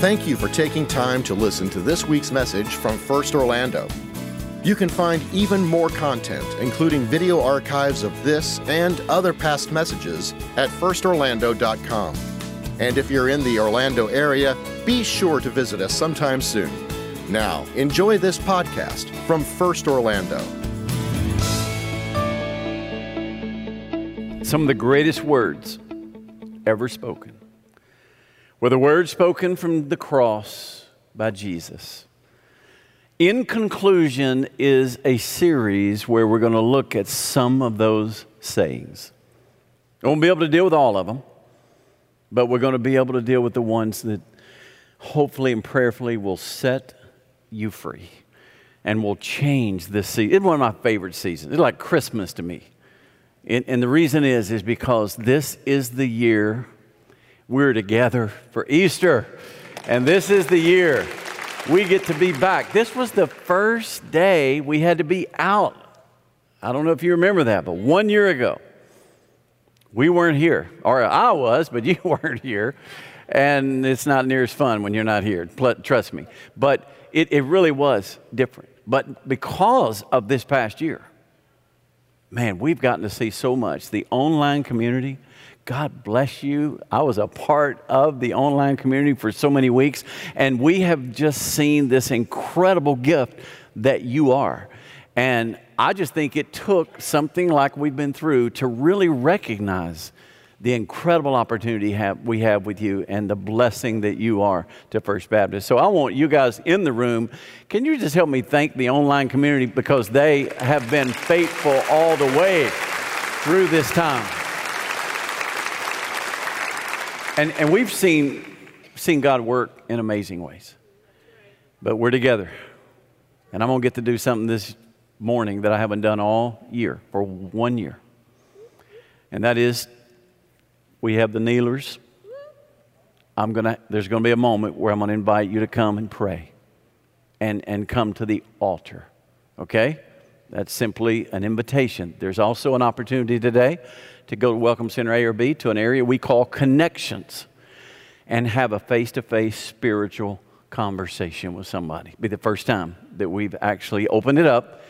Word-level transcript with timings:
Thank 0.00 0.28
you 0.28 0.36
for 0.36 0.46
taking 0.46 0.86
time 0.86 1.24
to 1.24 1.34
listen 1.34 1.68
to 1.70 1.80
this 1.80 2.06
week's 2.06 2.30
message 2.30 2.68
from 2.68 2.96
First 2.96 3.34
Orlando. 3.34 3.88
You 4.62 4.76
can 4.76 4.88
find 4.88 5.20
even 5.32 5.64
more 5.64 5.88
content, 5.88 6.46
including 6.60 7.02
video 7.02 7.40
archives 7.40 8.04
of 8.04 8.12
this 8.22 8.60
and 8.68 9.00
other 9.08 9.32
past 9.32 9.72
messages, 9.72 10.34
at 10.56 10.70
firstorlando.com. 10.70 12.14
And 12.78 12.96
if 12.96 13.10
you're 13.10 13.28
in 13.28 13.42
the 13.42 13.58
Orlando 13.58 14.06
area, 14.06 14.56
be 14.86 15.02
sure 15.02 15.40
to 15.40 15.50
visit 15.50 15.80
us 15.80 15.94
sometime 15.94 16.40
soon. 16.40 16.70
Now, 17.28 17.66
enjoy 17.74 18.18
this 18.18 18.38
podcast 18.38 19.10
from 19.26 19.42
First 19.42 19.88
Orlando. 19.88 20.38
Some 24.44 24.60
of 24.60 24.68
the 24.68 24.76
greatest 24.78 25.24
words 25.24 25.80
ever 26.66 26.86
spoken 26.86 27.37
were 28.60 28.68
the 28.68 28.78
words 28.78 29.10
spoken 29.10 29.56
from 29.56 29.88
the 29.88 29.96
cross 29.96 30.86
by 31.14 31.30
Jesus. 31.30 32.06
In 33.18 33.44
conclusion, 33.44 34.48
is 34.58 34.98
a 35.04 35.18
series 35.18 36.06
where 36.06 36.26
we're 36.26 36.38
going 36.38 36.52
to 36.52 36.60
look 36.60 36.94
at 36.94 37.06
some 37.08 37.62
of 37.62 37.76
those 37.76 38.26
sayings. 38.40 39.12
I 40.02 40.08
won't 40.08 40.20
be 40.20 40.28
able 40.28 40.40
to 40.40 40.48
deal 40.48 40.64
with 40.64 40.72
all 40.72 40.96
of 40.96 41.06
them, 41.06 41.22
but 42.30 42.46
we're 42.46 42.60
going 42.60 42.74
to 42.74 42.78
be 42.78 42.96
able 42.96 43.14
to 43.14 43.22
deal 43.22 43.40
with 43.40 43.54
the 43.54 43.62
ones 43.62 44.02
that 44.02 44.20
hopefully 44.98 45.52
and 45.52 45.62
prayerfully 45.62 46.16
will 46.16 46.36
set 46.36 46.94
you 47.50 47.70
free 47.70 48.08
and 48.84 49.02
will 49.02 49.16
change 49.16 49.88
this 49.88 50.08
season. 50.08 50.36
It's 50.36 50.44
one 50.44 50.54
of 50.54 50.60
my 50.60 50.82
favorite 50.82 51.14
seasons. 51.14 51.52
It's 51.52 51.60
like 51.60 51.78
Christmas 51.78 52.32
to 52.34 52.42
me. 52.42 52.62
And, 53.44 53.64
and 53.66 53.82
the 53.82 53.88
reason 53.88 54.24
is, 54.24 54.50
is 54.50 54.62
because 54.62 55.16
this 55.16 55.58
is 55.66 55.90
the 55.90 56.06
year 56.06 56.68
we're 57.48 57.72
together 57.72 58.28
for 58.52 58.66
Easter. 58.68 59.26
And 59.86 60.06
this 60.06 60.30
is 60.30 60.46
the 60.46 60.58
year 60.58 61.06
we 61.68 61.84
get 61.84 62.04
to 62.04 62.14
be 62.14 62.32
back. 62.32 62.72
This 62.72 62.94
was 62.94 63.12
the 63.12 63.26
first 63.26 64.10
day 64.10 64.60
we 64.60 64.80
had 64.80 64.98
to 64.98 65.04
be 65.04 65.26
out. 65.38 65.76
I 66.62 66.72
don't 66.72 66.84
know 66.84 66.92
if 66.92 67.02
you 67.02 67.12
remember 67.12 67.44
that, 67.44 67.64
but 67.64 67.72
one 67.72 68.08
year 68.08 68.28
ago, 68.28 68.60
we 69.92 70.08
weren't 70.08 70.38
here. 70.38 70.70
Or 70.82 71.02
I 71.02 71.32
was, 71.32 71.68
but 71.68 71.84
you 71.86 71.96
weren't 72.04 72.42
here. 72.42 72.74
And 73.28 73.84
it's 73.84 74.06
not 74.06 74.26
near 74.26 74.42
as 74.42 74.52
fun 74.52 74.82
when 74.82 74.94
you're 74.94 75.04
not 75.04 75.24
here, 75.24 75.46
trust 75.82 76.12
me. 76.12 76.26
But 76.56 76.90
it, 77.12 77.32
it 77.32 77.42
really 77.42 77.70
was 77.70 78.18
different. 78.34 78.70
But 78.86 79.28
because 79.28 80.02
of 80.10 80.28
this 80.28 80.44
past 80.44 80.80
year, 80.80 81.02
man, 82.30 82.58
we've 82.58 82.80
gotten 82.80 83.02
to 83.02 83.10
see 83.10 83.30
so 83.30 83.54
much. 83.54 83.90
The 83.90 84.06
online 84.10 84.62
community, 84.62 85.18
God 85.68 86.02
bless 86.02 86.42
you. 86.42 86.80
I 86.90 87.02
was 87.02 87.18
a 87.18 87.26
part 87.26 87.84
of 87.90 88.20
the 88.20 88.32
online 88.32 88.78
community 88.78 89.12
for 89.12 89.30
so 89.30 89.50
many 89.50 89.68
weeks, 89.68 90.02
and 90.34 90.58
we 90.58 90.80
have 90.80 91.12
just 91.12 91.42
seen 91.42 91.88
this 91.88 92.10
incredible 92.10 92.96
gift 92.96 93.38
that 93.76 94.00
you 94.00 94.32
are. 94.32 94.70
And 95.14 95.58
I 95.78 95.92
just 95.92 96.14
think 96.14 96.36
it 96.36 96.54
took 96.54 97.02
something 97.02 97.50
like 97.50 97.76
we've 97.76 97.94
been 97.94 98.14
through 98.14 98.48
to 98.50 98.66
really 98.66 99.10
recognize 99.10 100.12
the 100.58 100.72
incredible 100.72 101.34
opportunity 101.34 101.92
have, 101.92 102.22
we 102.22 102.40
have 102.40 102.64
with 102.64 102.80
you 102.80 103.04
and 103.06 103.28
the 103.28 103.36
blessing 103.36 104.00
that 104.00 104.16
you 104.16 104.40
are 104.40 104.66
to 104.88 105.02
First 105.02 105.28
Baptist. 105.28 105.66
So 105.66 105.76
I 105.76 105.88
want 105.88 106.14
you 106.14 106.28
guys 106.28 106.62
in 106.64 106.84
the 106.84 106.94
room, 106.94 107.28
can 107.68 107.84
you 107.84 107.98
just 107.98 108.14
help 108.14 108.30
me 108.30 108.40
thank 108.40 108.74
the 108.74 108.88
online 108.88 109.28
community 109.28 109.66
because 109.66 110.08
they 110.08 110.50
have 110.60 110.90
been 110.90 111.10
faithful 111.10 111.78
all 111.90 112.16
the 112.16 112.38
way 112.38 112.70
through 113.42 113.66
this 113.68 113.90
time. 113.90 114.47
And, 117.38 117.52
and 117.52 117.70
we've 117.70 117.92
seen, 117.92 118.44
seen 118.96 119.20
God 119.20 119.42
work 119.42 119.84
in 119.88 120.00
amazing 120.00 120.42
ways. 120.42 120.74
But 121.80 121.94
we're 121.94 122.10
together. 122.10 122.50
And 123.52 123.62
I'm 123.62 123.68
going 123.68 123.80
to 123.80 123.86
get 123.86 123.94
to 123.94 124.02
do 124.02 124.18
something 124.18 124.48
this 124.48 124.74
morning 125.20 125.60
that 125.60 125.70
I 125.70 125.78
haven't 125.78 126.00
done 126.00 126.18
all 126.18 126.66
year, 126.72 127.00
for 127.12 127.22
one 127.22 127.78
year. 127.78 128.00
And 129.30 129.44
that 129.44 129.56
is 129.56 129.86
we 131.00 131.14
have 131.14 131.30
the 131.30 131.38
kneelers. 131.38 132.00
I'm 133.36 133.52
gonna, 133.52 133.78
there's 133.88 134.08
going 134.08 134.24
to 134.24 134.26
be 134.26 134.32
a 134.32 134.36
moment 134.36 134.76
where 134.76 134.92
I'm 134.92 134.98
going 134.98 135.06
to 135.06 135.14
invite 135.14 135.48
you 135.48 135.60
to 135.60 135.68
come 135.68 135.96
and 135.96 136.10
pray 136.10 136.50
and, 137.38 137.62
and 137.68 137.86
come 137.86 138.14
to 138.14 138.26
the 138.26 138.42
altar. 138.58 139.06
Okay? 139.60 140.00
That's 140.50 140.72
simply 140.72 141.28
an 141.32 141.44
invitation. 141.44 142.14
There's 142.18 142.38
also 142.38 142.74
an 142.74 142.82
opportunity 142.82 143.38
today 143.38 143.78
to 144.28 144.36
go 144.36 144.52
to 144.52 144.58
Welcome 144.58 144.88
Center 144.88 145.12
A 145.12 145.24
or 145.24 145.32
B 145.32 145.54
to 145.54 145.70
an 145.70 145.78
area 145.78 146.04
we 146.04 146.18
call 146.18 146.44
connections 146.44 147.46
and 148.26 148.46
have 148.46 148.72
a 148.72 148.78
face 148.78 149.12
to 149.12 149.22
face 149.22 149.58
spiritual 149.58 150.40
conversation 150.70 151.54
with 151.54 151.66
somebody. 151.66 152.14
Be 152.20 152.28
the 152.28 152.38
first 152.38 152.66
time 152.66 152.96
that 153.16 153.28
we've 153.28 153.54
actually 153.60 154.06
opened 154.08 154.38
it 154.38 154.46
up 154.46 154.82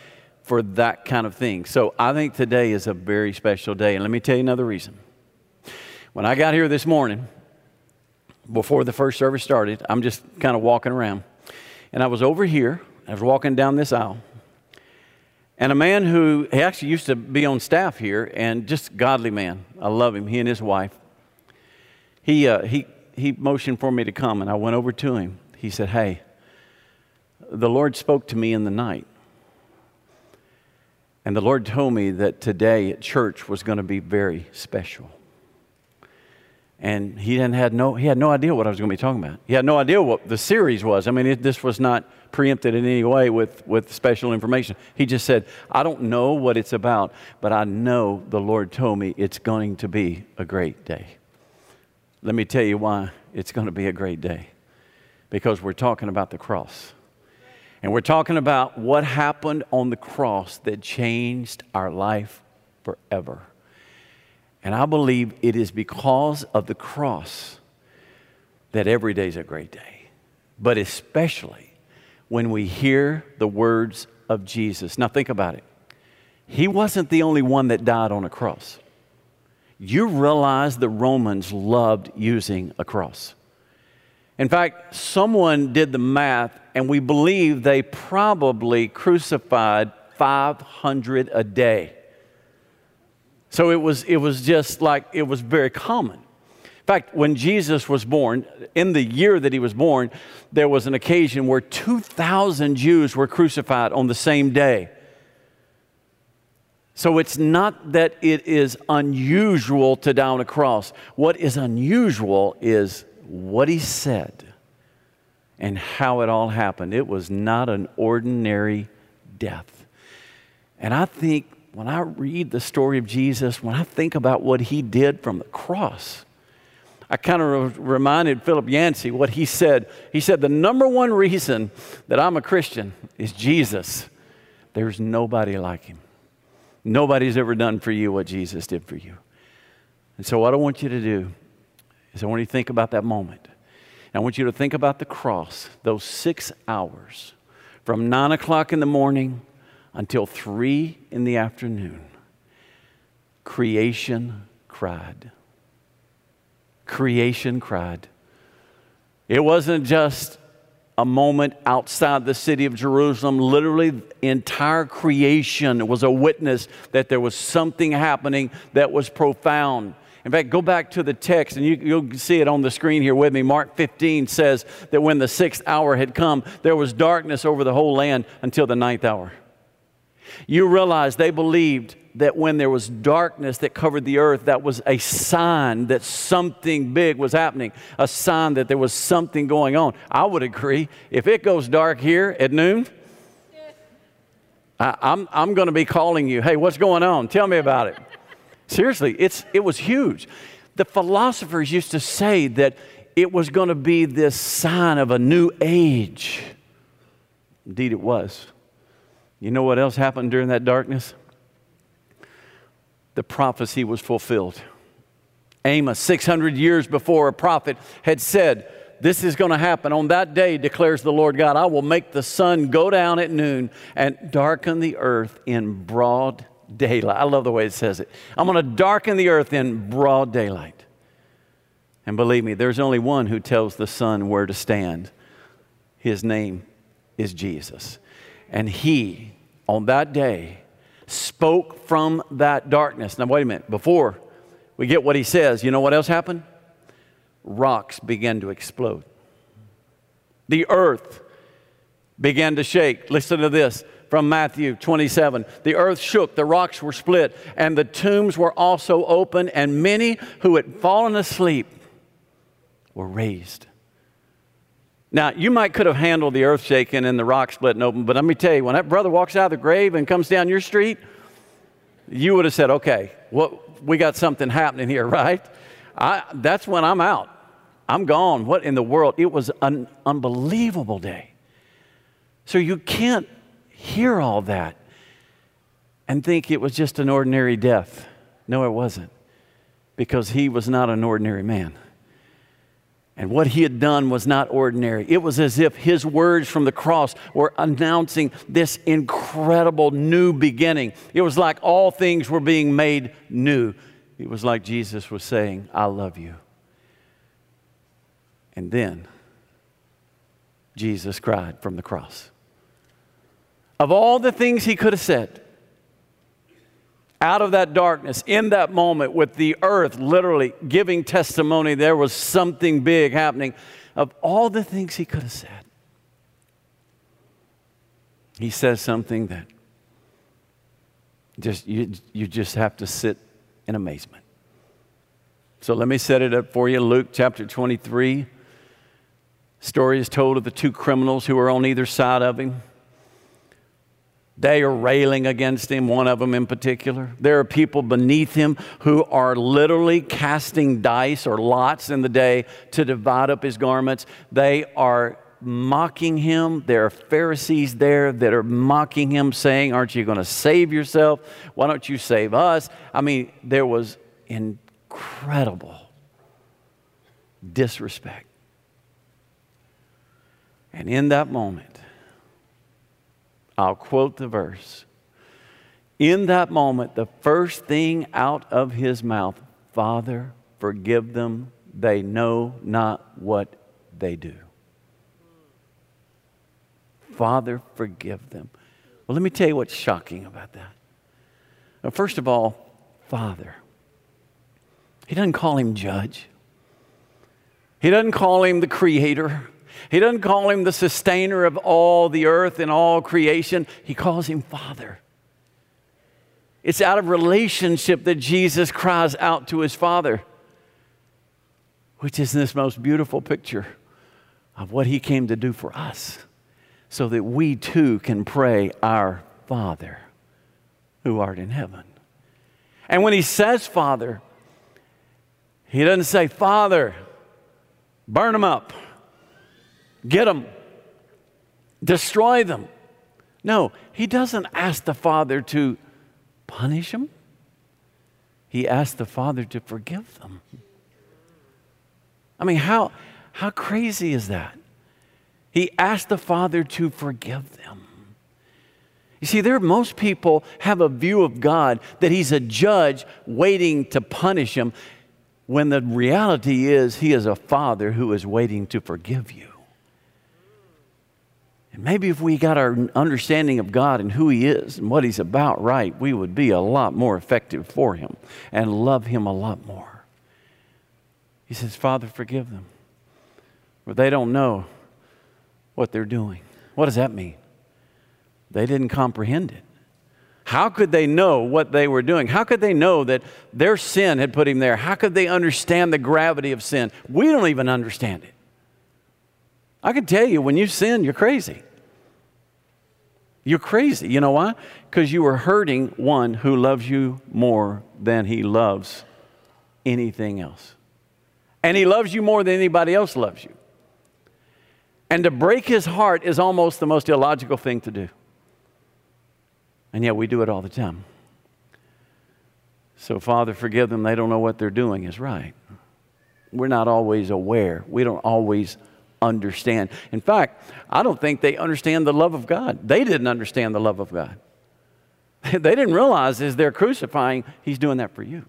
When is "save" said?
360.25-360.73, 361.99-362.33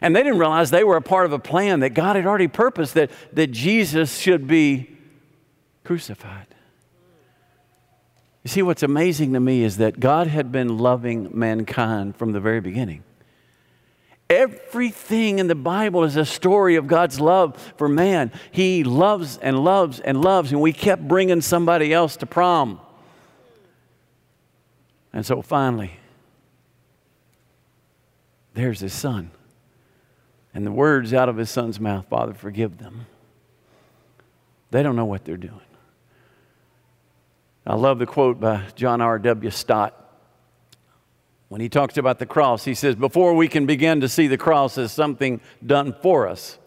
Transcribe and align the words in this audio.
And 0.00 0.14
they 0.14 0.22
didn't 0.22 0.38
realize 0.38 0.70
they 0.70 0.84
were 0.84 0.96
a 0.96 1.02
part 1.02 1.26
of 1.26 1.32
a 1.32 1.38
plan 1.38 1.80
that 1.80 1.90
God 1.90 2.16
had 2.16 2.26
already 2.26 2.48
purposed 2.48 2.94
that, 2.94 3.10
that 3.32 3.48
Jesus 3.48 4.18
should 4.18 4.46
be 4.46 4.96
crucified. 5.82 6.46
You 8.44 8.50
see, 8.50 8.62
what's 8.62 8.84
amazing 8.84 9.32
to 9.32 9.40
me 9.40 9.64
is 9.64 9.78
that 9.78 9.98
God 9.98 10.28
had 10.28 10.52
been 10.52 10.78
loving 10.78 11.28
mankind 11.32 12.16
from 12.16 12.32
the 12.32 12.40
very 12.40 12.60
beginning. 12.60 13.02
Everything 14.30 15.38
in 15.38 15.46
the 15.46 15.54
Bible 15.54 16.04
is 16.04 16.16
a 16.16 16.24
story 16.24 16.76
of 16.76 16.86
God's 16.86 17.18
love 17.18 17.56
for 17.76 17.88
man. 17.88 18.30
He 18.50 18.84
loves 18.84 19.38
and 19.38 19.64
loves 19.64 20.00
and 20.00 20.20
loves, 20.20 20.52
and 20.52 20.60
we 20.60 20.72
kept 20.72 21.06
bringing 21.08 21.40
somebody 21.40 21.94
else 21.94 22.16
to 22.16 22.26
prom. 22.26 22.80
And 25.14 25.24
so 25.24 25.40
finally, 25.40 25.98
there's 28.52 28.80
his 28.80 28.92
son. 28.92 29.30
And 30.52 30.66
the 30.66 30.72
words 30.72 31.14
out 31.14 31.28
of 31.28 31.36
his 31.36 31.50
son's 31.50 31.80
mouth 31.80 32.06
Father, 32.08 32.34
forgive 32.34 32.78
them. 32.78 33.06
They 34.70 34.82
don't 34.82 34.96
know 34.96 35.06
what 35.06 35.24
they're 35.24 35.36
doing. 35.36 35.60
I 37.66 37.74
love 37.74 37.98
the 37.98 38.06
quote 38.06 38.40
by 38.40 38.64
John 38.74 39.00
R.W. 39.00 39.50
Stott. 39.50 40.07
When 41.48 41.60
he 41.60 41.68
talks 41.68 41.96
about 41.96 42.18
the 42.18 42.26
cross, 42.26 42.64
he 42.64 42.74
says, 42.74 42.94
Before 42.94 43.34
we 43.34 43.48
can 43.48 43.66
begin 43.66 44.00
to 44.02 44.08
see 44.08 44.26
the 44.26 44.36
cross 44.36 44.76
as 44.76 44.92
something 44.92 45.40
done 45.64 45.94
for 46.02 46.28
us, 46.28 46.58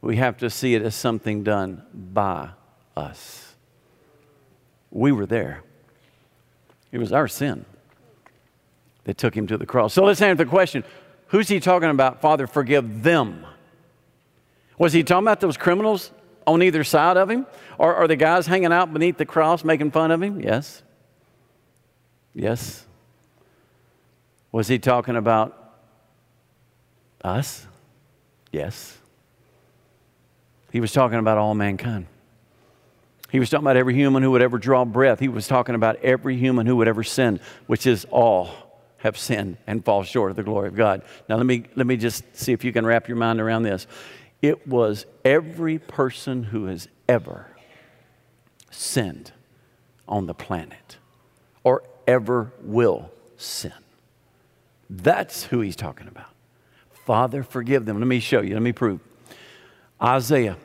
we 0.00 0.16
have 0.16 0.38
to 0.38 0.50
see 0.50 0.74
it 0.74 0.82
as 0.82 0.94
something 0.94 1.44
done 1.44 1.82
by 1.94 2.50
us. 2.96 3.54
We 4.90 5.12
were 5.12 5.26
there. 5.26 5.62
It 6.90 6.98
was 6.98 7.12
our 7.12 7.28
sin 7.28 7.64
that 9.04 9.16
took 9.16 9.36
him 9.36 9.46
to 9.46 9.56
the 9.56 9.66
cross. 9.66 9.94
So 9.94 10.04
let's 10.04 10.20
answer 10.20 10.44
the 10.44 10.50
question 10.50 10.82
who's 11.28 11.48
he 11.48 11.60
talking 11.60 11.90
about? 11.90 12.20
Father, 12.20 12.48
forgive 12.48 13.02
them. 13.04 13.46
Was 14.78 14.92
he 14.92 15.04
talking 15.04 15.24
about 15.24 15.40
those 15.40 15.56
criminals 15.56 16.10
on 16.46 16.62
either 16.62 16.82
side 16.82 17.16
of 17.16 17.30
him? 17.30 17.46
Or 17.78 17.94
are 17.94 18.08
the 18.08 18.16
guys 18.16 18.46
hanging 18.46 18.72
out 18.72 18.92
beneath 18.92 19.18
the 19.18 19.26
cross 19.26 19.62
making 19.62 19.92
fun 19.92 20.10
of 20.10 20.20
him? 20.20 20.40
Yes. 20.40 20.82
Yes. 22.34 22.86
Was 24.52 24.68
he 24.68 24.78
talking 24.78 25.16
about 25.16 25.56
us? 27.22 27.66
Yes. 28.52 28.98
He 30.72 30.80
was 30.80 30.92
talking 30.92 31.18
about 31.18 31.38
all 31.38 31.54
mankind. 31.54 32.06
He 33.30 33.38
was 33.38 33.48
talking 33.48 33.64
about 33.64 33.76
every 33.76 33.94
human 33.94 34.22
who 34.22 34.32
would 34.32 34.42
ever 34.42 34.58
draw 34.58 34.84
breath. 34.84 35.20
He 35.20 35.28
was 35.28 35.46
talking 35.46 35.74
about 35.74 35.96
every 35.96 36.36
human 36.36 36.66
who 36.66 36.76
would 36.76 36.88
ever 36.88 37.04
sin, 37.04 37.38
which 37.66 37.86
is 37.86 38.04
all 38.10 38.50
have 38.98 39.16
sinned 39.16 39.56
and 39.66 39.84
fall 39.84 40.02
short 40.02 40.30
of 40.30 40.36
the 40.36 40.42
glory 40.42 40.68
of 40.68 40.76
God. 40.76 41.02
Now, 41.28 41.36
let 41.36 41.46
me, 41.46 41.64
let 41.76 41.86
me 41.86 41.96
just 41.96 42.24
see 42.36 42.52
if 42.52 42.64
you 42.64 42.72
can 42.72 42.84
wrap 42.84 43.08
your 43.08 43.16
mind 43.16 43.40
around 43.40 43.62
this. 43.62 43.86
It 44.42 44.66
was 44.66 45.06
every 45.24 45.78
person 45.78 46.42
who 46.44 46.66
has 46.66 46.88
ever 47.08 47.46
sinned 48.70 49.32
on 50.08 50.26
the 50.26 50.34
planet 50.34 50.98
or 51.62 51.82
ever 52.06 52.52
will 52.62 53.10
sin. 53.36 53.72
That's 54.90 55.44
who 55.44 55.60
he's 55.60 55.76
talking 55.76 56.08
about. 56.08 56.26
Father, 57.06 57.42
forgive 57.44 57.86
them. 57.86 57.98
Let 57.98 58.08
me 58.08 58.20
show 58.20 58.40
you, 58.40 58.54
let 58.54 58.62
me 58.62 58.72
prove. 58.72 59.00
Isaiah, 60.02 60.56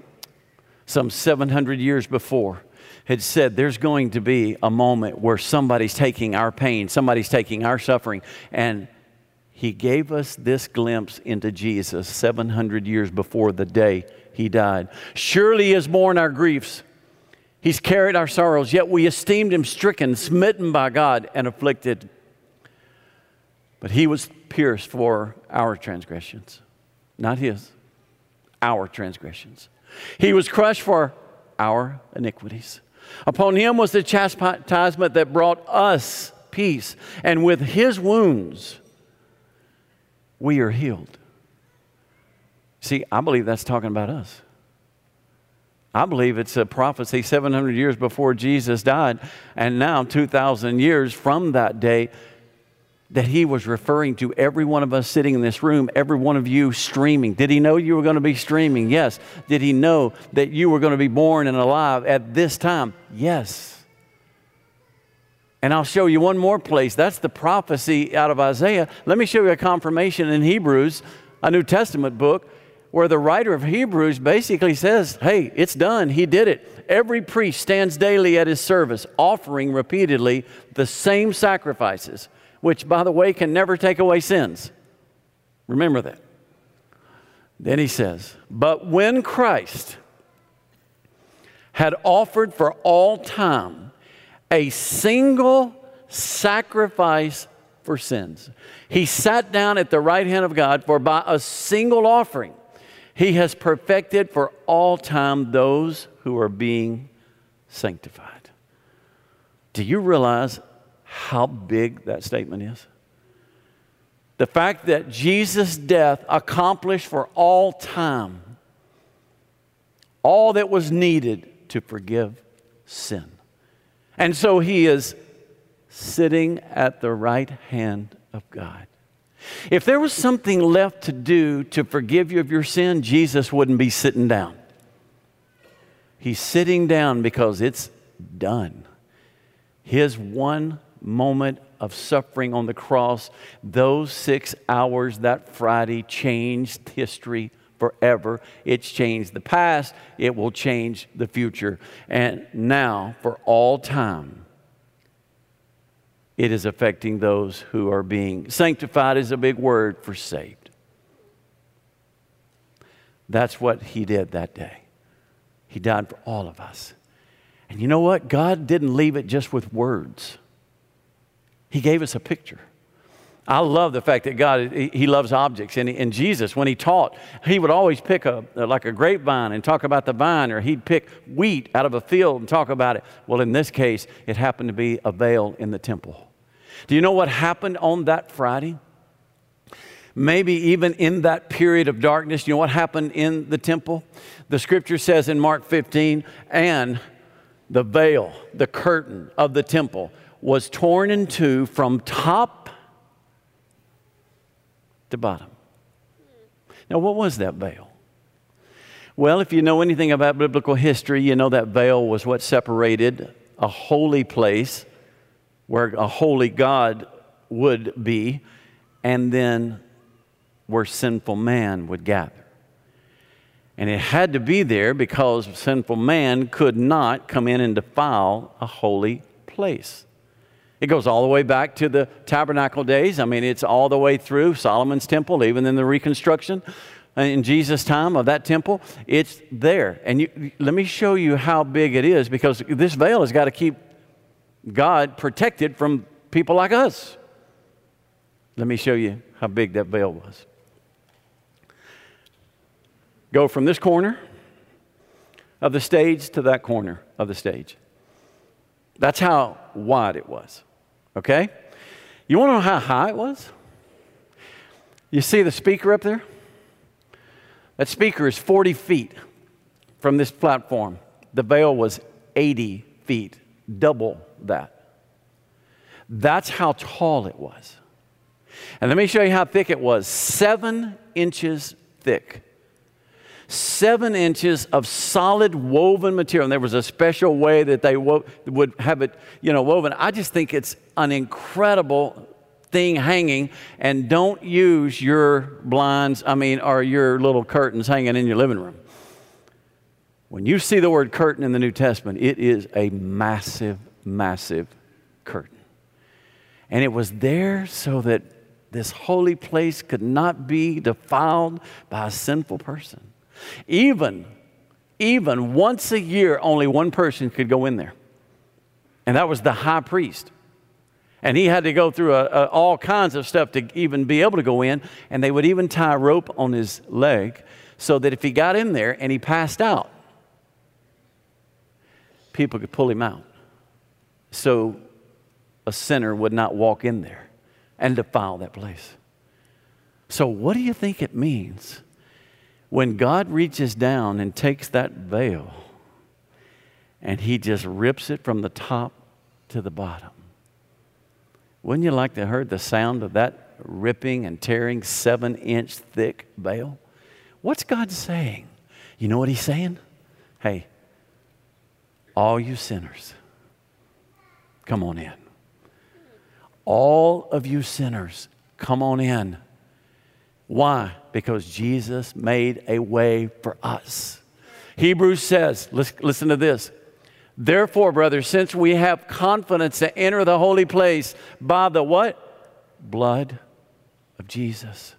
some 0.85 1.09
700 1.09 1.79
years 1.79 2.07
before, 2.07 2.63
had 3.05 3.21
said 3.21 3.55
there's 3.55 3.77
going 3.77 4.09
to 4.11 4.21
be 4.21 4.57
a 4.63 4.69
moment 4.69 5.19
where 5.19 5.37
somebody's 5.37 5.93
taking 5.93 6.33
our 6.33 6.51
pain, 6.51 6.89
somebody's 6.89 7.29
taking 7.29 7.63
our 7.63 7.77
suffering, 7.77 8.23
and 8.51 8.87
he 9.51 9.71
gave 9.71 10.11
us 10.11 10.35
this 10.35 10.67
glimpse 10.67 11.19
into 11.19 11.51
Jesus 11.51 12.07
700 12.07 12.87
years 12.87 13.11
before 13.11 13.51
the 13.51 13.65
day 13.65 14.05
he 14.33 14.49
died. 14.49 14.89
Surely 15.13 15.65
he 15.65 15.71
has 15.71 15.87
borne 15.87 16.17
our 16.17 16.29
griefs. 16.29 16.83
He's 17.61 17.79
carried 17.79 18.15
our 18.15 18.27
sorrows, 18.27 18.73
yet 18.73 18.89
we 18.89 19.05
esteemed 19.05 19.53
him 19.53 19.63
stricken, 19.65 20.15
smitten 20.15 20.71
by 20.71 20.89
God, 20.89 21.29
and 21.33 21.47
afflicted. 21.47 22.09
But 23.79 23.91
he 23.91 24.07
was 24.07 24.29
pierced 24.49 24.89
for 24.89 25.35
our 25.49 25.75
transgressions, 25.75 26.61
not 27.17 27.37
his, 27.37 27.71
our 28.61 28.87
transgressions. 28.87 29.69
He 30.17 30.33
was 30.33 30.47
crushed 30.47 30.81
for 30.81 31.13
our 31.59 31.99
iniquities. 32.15 32.81
Upon 33.27 33.55
him 33.55 33.77
was 33.77 33.91
the 33.91 34.03
chastisement 34.03 35.13
that 35.13 35.31
brought 35.31 35.63
us 35.67 36.31
peace, 36.51 36.95
and 37.23 37.43
with 37.43 37.59
his 37.59 37.99
wounds, 37.99 38.79
we 40.39 40.59
are 40.59 40.71
healed. 40.71 41.17
See, 42.81 43.03
I 43.11 43.21
believe 43.21 43.45
that's 43.45 43.63
talking 43.63 43.87
about 43.87 44.09
us. 44.09 44.41
I 45.93 46.05
believe 46.05 46.37
it's 46.37 46.57
a 46.57 46.65
prophecy 46.65 47.21
700 47.21 47.71
years 47.71 47.95
before 47.95 48.33
Jesus 48.33 48.83
died, 48.83 49.19
and 49.55 49.79
now 49.79 50.03
2,000 50.03 50.79
years 50.79 51.13
from 51.13 51.53
that 51.53 51.79
day, 51.79 52.09
that 53.11 53.27
he 53.27 53.45
was 53.45 53.67
referring 53.67 54.15
to 54.15 54.33
every 54.33 54.65
one 54.65 54.81
of 54.83 54.93
us 54.93 55.07
sitting 55.07 55.35
in 55.35 55.41
this 55.41 55.61
room, 55.61 55.89
every 55.95 56.17
one 56.17 56.37
of 56.37 56.47
you 56.47 56.71
streaming. 56.71 57.33
Did 57.33 57.49
he 57.49 57.59
know 57.59 57.77
you 57.77 57.95
were 57.95 58.01
going 58.01 58.15
to 58.15 58.21
be 58.21 58.35
streaming? 58.35 58.89
Yes. 58.89 59.19
Did 59.47 59.61
he 59.61 59.73
know 59.73 60.13
that 60.33 60.49
you 60.49 60.69
were 60.69 60.79
going 60.79 60.91
to 60.91 60.97
be 60.97 61.07
born 61.07 61.47
and 61.47 61.55
alive 61.55 62.05
at 62.05 62.33
this 62.33 62.57
time? 62.57 62.93
Yes. 63.13 63.75
And 65.61 65.73
I'll 65.73 65.83
show 65.83 66.05
you 66.07 66.19
one 66.19 66.37
more 66.37 66.59
place. 66.59 66.95
That's 66.95 67.19
the 67.19 67.29
prophecy 67.29 68.15
out 68.15 68.31
of 68.31 68.39
Isaiah. 68.39 68.87
Let 69.05 69.17
me 69.17 69.25
show 69.25 69.43
you 69.43 69.49
a 69.49 69.57
confirmation 69.57 70.29
in 70.29 70.41
Hebrews, 70.41 71.01
a 71.41 71.49
New 71.49 71.63
Testament 71.63 72.17
book, 72.17 72.47
where 72.91 73.07
the 73.07 73.17
writer 73.17 73.53
of 73.53 73.63
Hebrews 73.63 74.19
basically 74.19 74.73
says, 74.73 75.17
Hey, 75.21 75.51
it's 75.55 75.73
done. 75.73 76.09
He 76.09 76.25
did 76.25 76.47
it. 76.47 76.85
Every 76.87 77.21
priest 77.21 77.61
stands 77.61 77.97
daily 77.97 78.37
at 78.37 78.47
his 78.47 78.61
service, 78.61 79.07
offering 79.17 79.73
repeatedly 79.73 80.45
the 80.73 80.85
same 80.85 81.33
sacrifices, 81.33 82.29
which, 82.65 82.87
by 82.87 83.03
the 83.03 83.11
way, 83.11 83.31
can 83.31 83.53
never 83.53 83.77
take 83.77 83.99
away 83.99 84.19
sins. 84.19 84.71
Remember 85.67 86.01
that. 86.01 86.19
Then 87.59 87.77
he 87.77 87.85
says, 87.85 88.35
But 88.49 88.87
when 88.87 89.21
Christ 89.21 89.97
had 91.73 91.93
offered 92.03 92.55
for 92.55 92.73
all 92.81 93.19
time, 93.19 93.91
a 94.49 94.71
single 94.71 95.75
sacrifice 96.07 97.47
for 97.83 97.99
sins. 97.99 98.49
He 98.89 99.05
sat 99.05 99.51
down 99.51 99.77
at 99.77 99.91
the 99.91 99.99
right 99.99 100.25
hand 100.25 100.43
of 100.43 100.55
God 100.55 100.83
for 100.85 100.97
by 100.97 101.23
a 101.27 101.37
single 101.37 102.07
offering 102.07 102.55
He 103.13 103.33
has 103.33 103.53
perfected 103.53 104.31
for 104.31 104.51
all 104.65 104.97
time 104.97 105.51
those 105.51 106.07
who 106.21 106.35
are 106.39 106.49
being 106.49 107.09
sanctified. 107.67 108.49
Do 109.73 109.83
you 109.83 109.99
realize 109.99 110.59
how 111.15 111.47
big 111.47 112.05
that 112.05 112.23
statement 112.23 112.61
is? 112.61 112.85
The 114.37 114.45
fact 114.45 114.87
that 114.87 115.09
Jesus' 115.09 115.77
death 115.77 116.25
accomplished 116.27 117.07
for 117.07 117.29
all 117.35 117.71
time 117.71 118.41
all 120.23 120.53
that 120.53 120.69
was 120.69 120.91
needed 120.91 121.47
to 121.69 121.79
forgive 121.79 122.41
sin. 122.85 123.31
And 124.17 124.35
so 124.35 124.59
he 124.59 124.87
is 124.87 125.15
sitting 125.87 126.59
at 126.59 126.99
the 126.99 127.11
right 127.11 127.49
hand 127.69 128.17
of 128.33 128.49
God. 128.49 128.87
If 129.71 129.85
there 129.85 129.99
was 129.99 130.11
something 130.11 130.59
left 130.59 131.03
to 131.03 131.11
do 131.11 131.63
to 131.65 131.83
forgive 131.83 132.31
you 132.31 132.39
of 132.39 132.51
your 132.51 132.63
sin, 132.63 133.03
Jesus 133.03 133.53
wouldn't 133.53 133.77
be 133.77 133.91
sitting 133.91 134.27
down. 134.27 134.57
He's 136.17 136.39
sitting 136.39 136.87
down 136.87 137.21
because 137.21 137.61
it's 137.61 137.89
done. 138.37 138.83
His 139.83 140.17
one 140.17 140.79
moment 141.05 141.59
of 141.79 141.93
suffering 141.93 142.53
on 142.53 142.65
the 142.65 142.73
cross, 142.73 143.29
those 143.63 144.11
six 144.11 144.55
hours 144.67 145.19
that 145.19 145.49
Friday 145.49 146.03
changed 146.03 146.89
history 146.89 147.51
forever. 147.79 148.41
It's 148.63 148.89
changed 148.89 149.33
the 149.33 149.41
past, 149.41 149.93
it 150.17 150.35
will 150.35 150.51
change 150.51 151.07
the 151.15 151.27
future. 151.27 151.79
And 152.07 152.47
now, 152.53 153.15
for 153.21 153.39
all 153.45 153.79
time, 153.79 154.45
it 156.37 156.51
is 156.51 156.65
affecting 156.65 157.19
those 157.19 157.61
who 157.71 157.91
are 157.91 158.03
being 158.03 158.49
sanctified, 158.49 159.17
is 159.17 159.31
a 159.31 159.37
big 159.37 159.57
word 159.57 160.03
for 160.03 160.13
saved. 160.13 160.69
That's 163.29 163.59
what 163.59 163.81
he 163.81 164.05
did 164.05 164.31
that 164.31 164.53
day. 164.53 164.81
He 165.67 165.79
died 165.79 166.09
for 166.09 166.19
all 166.25 166.47
of 166.47 166.59
us. 166.59 166.93
And 167.69 167.81
you 167.81 167.87
know 167.87 168.01
what? 168.01 168.27
God 168.27 168.67
didn't 168.67 168.95
leave 168.95 169.15
it 169.15 169.27
just 169.27 169.51
with 169.51 169.73
words, 169.73 170.37
He 171.69 171.81
gave 171.81 172.01
us 172.01 172.15
a 172.15 172.19
picture. 172.19 172.59
I 173.47 173.59
love 173.59 173.93
the 173.93 174.01
fact 174.01 174.23
that 174.23 174.37
God, 174.37 174.71
He 174.71 175.05
loves 175.05 175.31
objects. 175.31 175.77
And, 175.77 175.87
and 175.87 176.11
Jesus, 176.11 176.55
when 176.55 176.67
He 176.67 176.75
taught, 176.75 177.15
He 177.45 177.59
would 177.59 177.69
always 177.69 178.01
pick 178.01 178.25
a, 178.25 178.43
like 178.55 178.85
a 178.85 178.91
grapevine 178.91 179.51
and 179.51 179.63
talk 179.63 179.83
about 179.83 180.05
the 180.05 180.13
vine, 180.13 180.51
or 180.51 180.61
He'd 180.61 180.83
pick 180.83 181.09
wheat 181.27 181.69
out 181.75 181.85
of 181.85 181.93
a 181.93 182.01
field 182.01 182.41
and 182.41 182.49
talk 182.49 182.69
about 182.69 182.95
it. 182.95 183.03
Well, 183.27 183.41
in 183.41 183.51
this 183.51 183.69
case, 183.69 184.07
it 184.25 184.37
happened 184.37 184.69
to 184.69 184.73
be 184.73 184.99
a 185.05 185.11
veil 185.11 185.55
in 185.59 185.69
the 185.69 185.79
temple. 185.79 186.27
Do 186.87 186.95
you 186.95 187.01
know 187.01 187.11
what 187.11 187.27
happened 187.27 187.77
on 187.77 188.05
that 188.05 188.31
Friday? 188.31 188.79
Maybe 190.15 190.53
even 190.53 190.93
in 190.93 191.21
that 191.21 191.49
period 191.49 191.87
of 191.87 191.99
darkness, 191.99 192.47
you 192.47 192.53
know 192.53 192.57
what 192.57 192.69
happened 192.69 193.11
in 193.11 193.49
the 193.49 193.57
temple? 193.57 194.03
The 194.49 194.59
scripture 194.59 194.97
says 194.97 195.29
in 195.29 195.39
Mark 195.39 195.65
15, 195.65 196.23
and 196.49 196.99
the 197.69 197.83
veil, 197.83 198.31
the 198.53 198.67
curtain 198.67 199.29
of 199.37 199.53
the 199.53 199.63
temple, 199.63 200.11
was 200.45 200.69
torn 200.69 201.09
in 201.09 201.25
two 201.25 201.65
from 201.65 201.99
top 202.01 202.69
to 205.09 205.17
bottom. 205.17 205.49
Now, 206.87 206.99
what 206.99 207.15
was 207.15 207.39
that 207.39 207.55
veil? 207.55 207.89
Well, 209.15 209.39
if 209.39 209.51
you 209.51 209.63
know 209.63 209.81
anything 209.81 210.11
about 210.11 210.37
biblical 210.37 210.75
history, 210.75 211.23
you 211.23 211.35
know 211.35 211.49
that 211.49 211.69
veil 211.69 212.07
was 212.07 212.27
what 212.27 212.43
separated 212.43 213.33
a 213.57 213.67
holy 213.67 214.23
place 214.23 214.85
where 215.65 215.87
a 215.95 216.07
holy 216.07 216.49
God 216.49 217.07
would 217.49 217.93
be, 218.03 218.41
and 219.03 219.31
then 219.31 219.79
where 220.67 220.85
sinful 220.85 221.37
man 221.37 221.87
would 221.87 222.03
gather. 222.03 222.45
And 223.79 223.89
it 223.89 223.99
had 223.99 224.33
to 224.33 224.39
be 224.39 224.61
there 224.61 224.93
because 224.93 225.47
sinful 225.57 225.95
man 225.95 226.49
could 226.49 226.77
not 226.77 227.27
come 227.27 227.47
in 227.47 227.61
and 227.61 227.73
defile 227.73 228.53
a 228.61 228.67
holy 228.67 229.23
place. 229.47 230.04
It 230.85 230.87
goes 230.87 231.07
all 231.07 231.23
the 231.23 231.27
way 231.27 231.41
back 231.41 231.75
to 231.77 231.89
the 231.89 232.07
tabernacle 232.27 232.83
days. 232.83 233.19
I 233.19 233.25
mean, 233.25 233.43
it's 233.43 233.63
all 233.63 233.89
the 233.89 233.97
way 233.97 234.17
through 234.17 234.53
Solomon's 234.53 235.07
temple, 235.07 235.43
even 235.43 235.65
in 235.65 235.73
the 235.73 235.83
reconstruction 235.83 236.61
uh, 237.17 237.21
in 237.21 237.41
Jesus' 237.41 237.83
time 237.83 238.15
of 238.15 238.27
that 238.27 238.45
temple. 238.45 238.81
It's 239.07 239.41
there. 239.51 239.99
And 240.05 240.21
you, 240.21 240.51
let 240.59 240.75
me 240.75 240.83
show 240.83 241.15
you 241.15 241.37
how 241.37 241.63
big 241.63 241.95
it 241.95 242.05
is 242.05 242.29
because 242.29 242.61
this 242.69 242.93
veil 242.93 243.21
has 243.21 243.31
got 243.31 243.45
to 243.45 243.51
keep 243.51 243.77
God 244.71 245.17
protected 245.17 245.75
from 245.75 246.05
people 246.29 246.55
like 246.55 246.71
us. 246.71 247.17
Let 248.55 248.67
me 248.67 248.75
show 248.75 248.93
you 248.93 249.23
how 249.39 249.47
big 249.47 249.73
that 249.73 249.85
veil 249.85 250.13
was. 250.13 250.45
Go 253.33 253.47
from 253.47 253.65
this 253.65 253.79
corner 253.79 254.19
of 255.61 255.73
the 255.73 255.81
stage 255.81 256.29
to 256.29 256.43
that 256.43 256.61
corner 256.61 257.01
of 257.17 257.27
the 257.27 257.33
stage. 257.33 257.75
That's 258.99 259.19
how 259.19 259.57
wide 259.73 260.15
it 260.15 260.29
was. 260.29 260.61
Okay? 261.15 261.49
You 262.27 262.39
want 262.39 262.49
to 262.49 262.53
know 262.53 262.59
how 262.59 262.79
high 262.79 263.09
it 263.09 263.15
was? 263.15 263.49
You 265.11 265.21
see 265.21 265.43
the 265.43 265.51
speaker 265.51 265.93
up 265.93 266.01
there? 266.01 266.23
That 267.77 267.87
speaker 267.87 268.27
is 268.27 268.37
40 268.37 268.73
feet 268.73 269.13
from 269.99 270.17
this 270.17 270.31
platform. 270.31 270.99
The 271.33 271.43
veil 271.43 271.75
was 271.75 271.99
80 272.35 272.85
feet, 273.03 273.37
double 273.79 274.19
that. 274.43 274.71
That's 276.09 276.49
how 276.49 276.73
tall 276.73 277.27
it 277.27 277.37
was. 277.37 277.77
And 278.79 278.89
let 278.89 278.97
me 278.97 279.07
show 279.07 279.21
you 279.21 279.31
how 279.31 279.45
thick 279.45 279.69
it 279.69 279.79
was 279.79 280.07
seven 280.07 280.97
inches 281.13 281.75
thick 282.01 282.43
seven 283.47 284.15
inches 284.15 284.65
of 284.65 284.87
solid 284.87 285.55
woven 285.55 286.15
material. 286.15 286.45
And 286.45 286.51
there 286.51 286.59
was 286.59 286.73
a 286.73 286.83
special 286.83 287.37
way 287.37 287.63
that 287.63 287.81
they 287.81 287.97
wo- 287.97 288.25
would 288.45 288.73
have 288.79 289.01
it, 289.01 289.13
you 289.41 289.53
know, 289.53 289.61
woven. 289.61 289.93
I 289.93 290.11
just 290.11 290.33
think 290.33 290.53
it's 290.53 290.75
an 290.97 291.11
incredible 291.11 292.27
thing 292.71 292.95
hanging. 292.95 293.49
And 293.79 294.09
don't 294.09 294.43
use 294.43 295.01
your 295.01 295.41
blinds, 295.63 296.23
I 296.25 296.35
mean, 296.35 296.59
or 296.59 296.83
your 296.83 297.19
little 297.19 297.43
curtains 297.43 297.87
hanging 297.87 298.15
in 298.15 298.27
your 298.27 298.37
living 298.37 298.59
room. 298.59 298.75
When 300.29 300.45
you 300.45 300.59
see 300.59 300.79
the 300.79 300.89
word 300.89 301.11
curtain 301.11 301.43
in 301.43 301.51
the 301.51 301.59
New 301.59 301.71
Testament, 301.71 302.19
it 302.19 302.39
is 302.39 302.67
a 302.75 302.89
massive, 302.89 303.77
massive 304.03 304.67
curtain. 305.23 305.57
And 306.69 306.83
it 306.83 306.91
was 306.91 307.11
there 307.11 307.67
so 307.67 308.01
that 308.01 308.23
this 308.71 308.91
holy 308.91 309.35
place 309.35 309.81
could 309.81 310.01
not 310.01 310.47
be 310.47 310.79
defiled 310.79 311.61
by 311.89 312.07
a 312.07 312.11
sinful 312.11 312.57
person. 312.57 313.11
Even, 313.67 314.25
even 314.99 315.53
once 315.53 315.91
a 315.91 315.99
year, 315.99 316.39
only 316.41 316.67
one 316.67 316.91
person 316.91 317.29
could 317.29 317.49
go 317.49 317.65
in 317.65 317.75
there. 317.77 317.93
And 319.05 319.17
that 319.17 319.29
was 319.29 319.41
the 319.41 319.51
high 319.51 319.81
priest. 319.81 320.31
And 321.21 321.37
he 321.37 321.45
had 321.45 321.63
to 321.63 321.73
go 321.73 321.91
through 321.91 322.13
a, 322.13 322.25
a, 322.25 322.45
all 322.47 322.77
kinds 322.77 323.15
of 323.15 323.27
stuff 323.27 323.51
to 323.53 323.67
even 323.77 324.05
be 324.05 324.21
able 324.21 324.37
to 324.37 324.43
go 324.43 324.61
in. 324.61 324.81
And 325.09 325.23
they 325.23 325.31
would 325.31 325.45
even 325.45 325.67
tie 325.67 325.93
a 325.93 325.97
rope 325.97 326.33
on 326.37 326.53
his 326.53 326.81
leg 326.87 327.43
so 327.77 327.99
that 327.99 328.13
if 328.13 328.21
he 328.21 328.31
got 328.31 328.55
in 328.55 328.73
there 328.73 328.95
and 328.99 329.11
he 329.11 329.19
passed 329.19 329.61
out, 329.61 329.89
people 332.33 332.59
could 332.59 332.71
pull 332.71 332.89
him 332.89 333.01
out. 333.01 333.23
So 334.31 334.79
a 335.65 335.71
sinner 335.71 336.13
would 336.13 336.33
not 336.33 336.55
walk 336.55 336.85
in 336.85 337.01
there 337.01 337.29
and 337.79 337.95
defile 337.95 338.37
that 338.37 338.53
place. 338.53 338.95
So, 340.09 340.27
what 340.27 340.53
do 340.53 340.59
you 340.59 340.73
think 340.73 341.01
it 341.01 341.15
means 341.15 341.81
when 342.75 342.97
God 342.97 343.31
reaches 343.31 343.73
down 343.73 344.19
and 344.19 344.35
takes 344.35 344.67
that 344.67 344.91
veil 344.91 345.53
and 347.01 347.21
he 347.21 347.37
just 347.37 347.63
rips 347.63 348.09
it 348.09 348.21
from 348.21 348.41
the 348.41 348.49
top 348.49 348.91
to 349.47 349.61
the 349.61 349.71
bottom, 349.71 350.09
wouldn't 351.63 351.85
you 351.85 351.91
like 351.91 352.15
to 352.15 352.27
hear 352.27 352.43
the 352.43 352.59
sound 352.59 353.01
of 353.01 353.13
that 353.13 353.55
ripping 353.59 354.25
and 354.25 354.41
tearing 354.41 354.83
seven 354.83 355.35
inch 355.35 355.75
thick 355.75 356.27
veil? 356.35 356.77
What's 357.41 357.63
God 357.63 357.93
saying? 357.93 358.45
You 358.97 359.07
know 359.07 359.19
what 359.19 359.29
he's 359.29 359.39
saying? 359.39 359.79
Hey, 360.39 360.67
all 362.13 362.37
you 362.37 362.57
sinners, 362.57 363.13
come 364.65 364.83
on 364.83 364.97
in. 364.97 365.13
All 366.65 367.29
of 367.31 367.47
you 367.47 367.61
sinners, 367.61 368.27
come 368.57 368.83
on 368.83 368.99
in. 368.99 369.37
Why? 370.47 370.93
Because 371.11 371.49
Jesus 371.49 372.15
made 372.15 372.63
a 372.67 372.79
way 372.79 373.29
for 373.41 373.57
us. 373.63 374.21
Hebrews 374.77 375.23
says, 375.23 375.69
listen 375.71 376.29
to 376.29 376.37
this. 376.37 376.71
Therefore, 377.37 377.91
brothers, 377.91 378.27
since 378.27 378.53
we 378.53 378.75
have 378.75 379.07
confidence 379.07 379.79
to 379.79 379.97
enter 379.97 380.23
the 380.23 380.39
holy 380.39 380.65
place 380.65 381.15
by 381.41 381.69
the 381.69 381.83
what? 381.83 382.21
Blood 382.79 383.39
of 384.19 384.27
Jesus. 384.27 384.95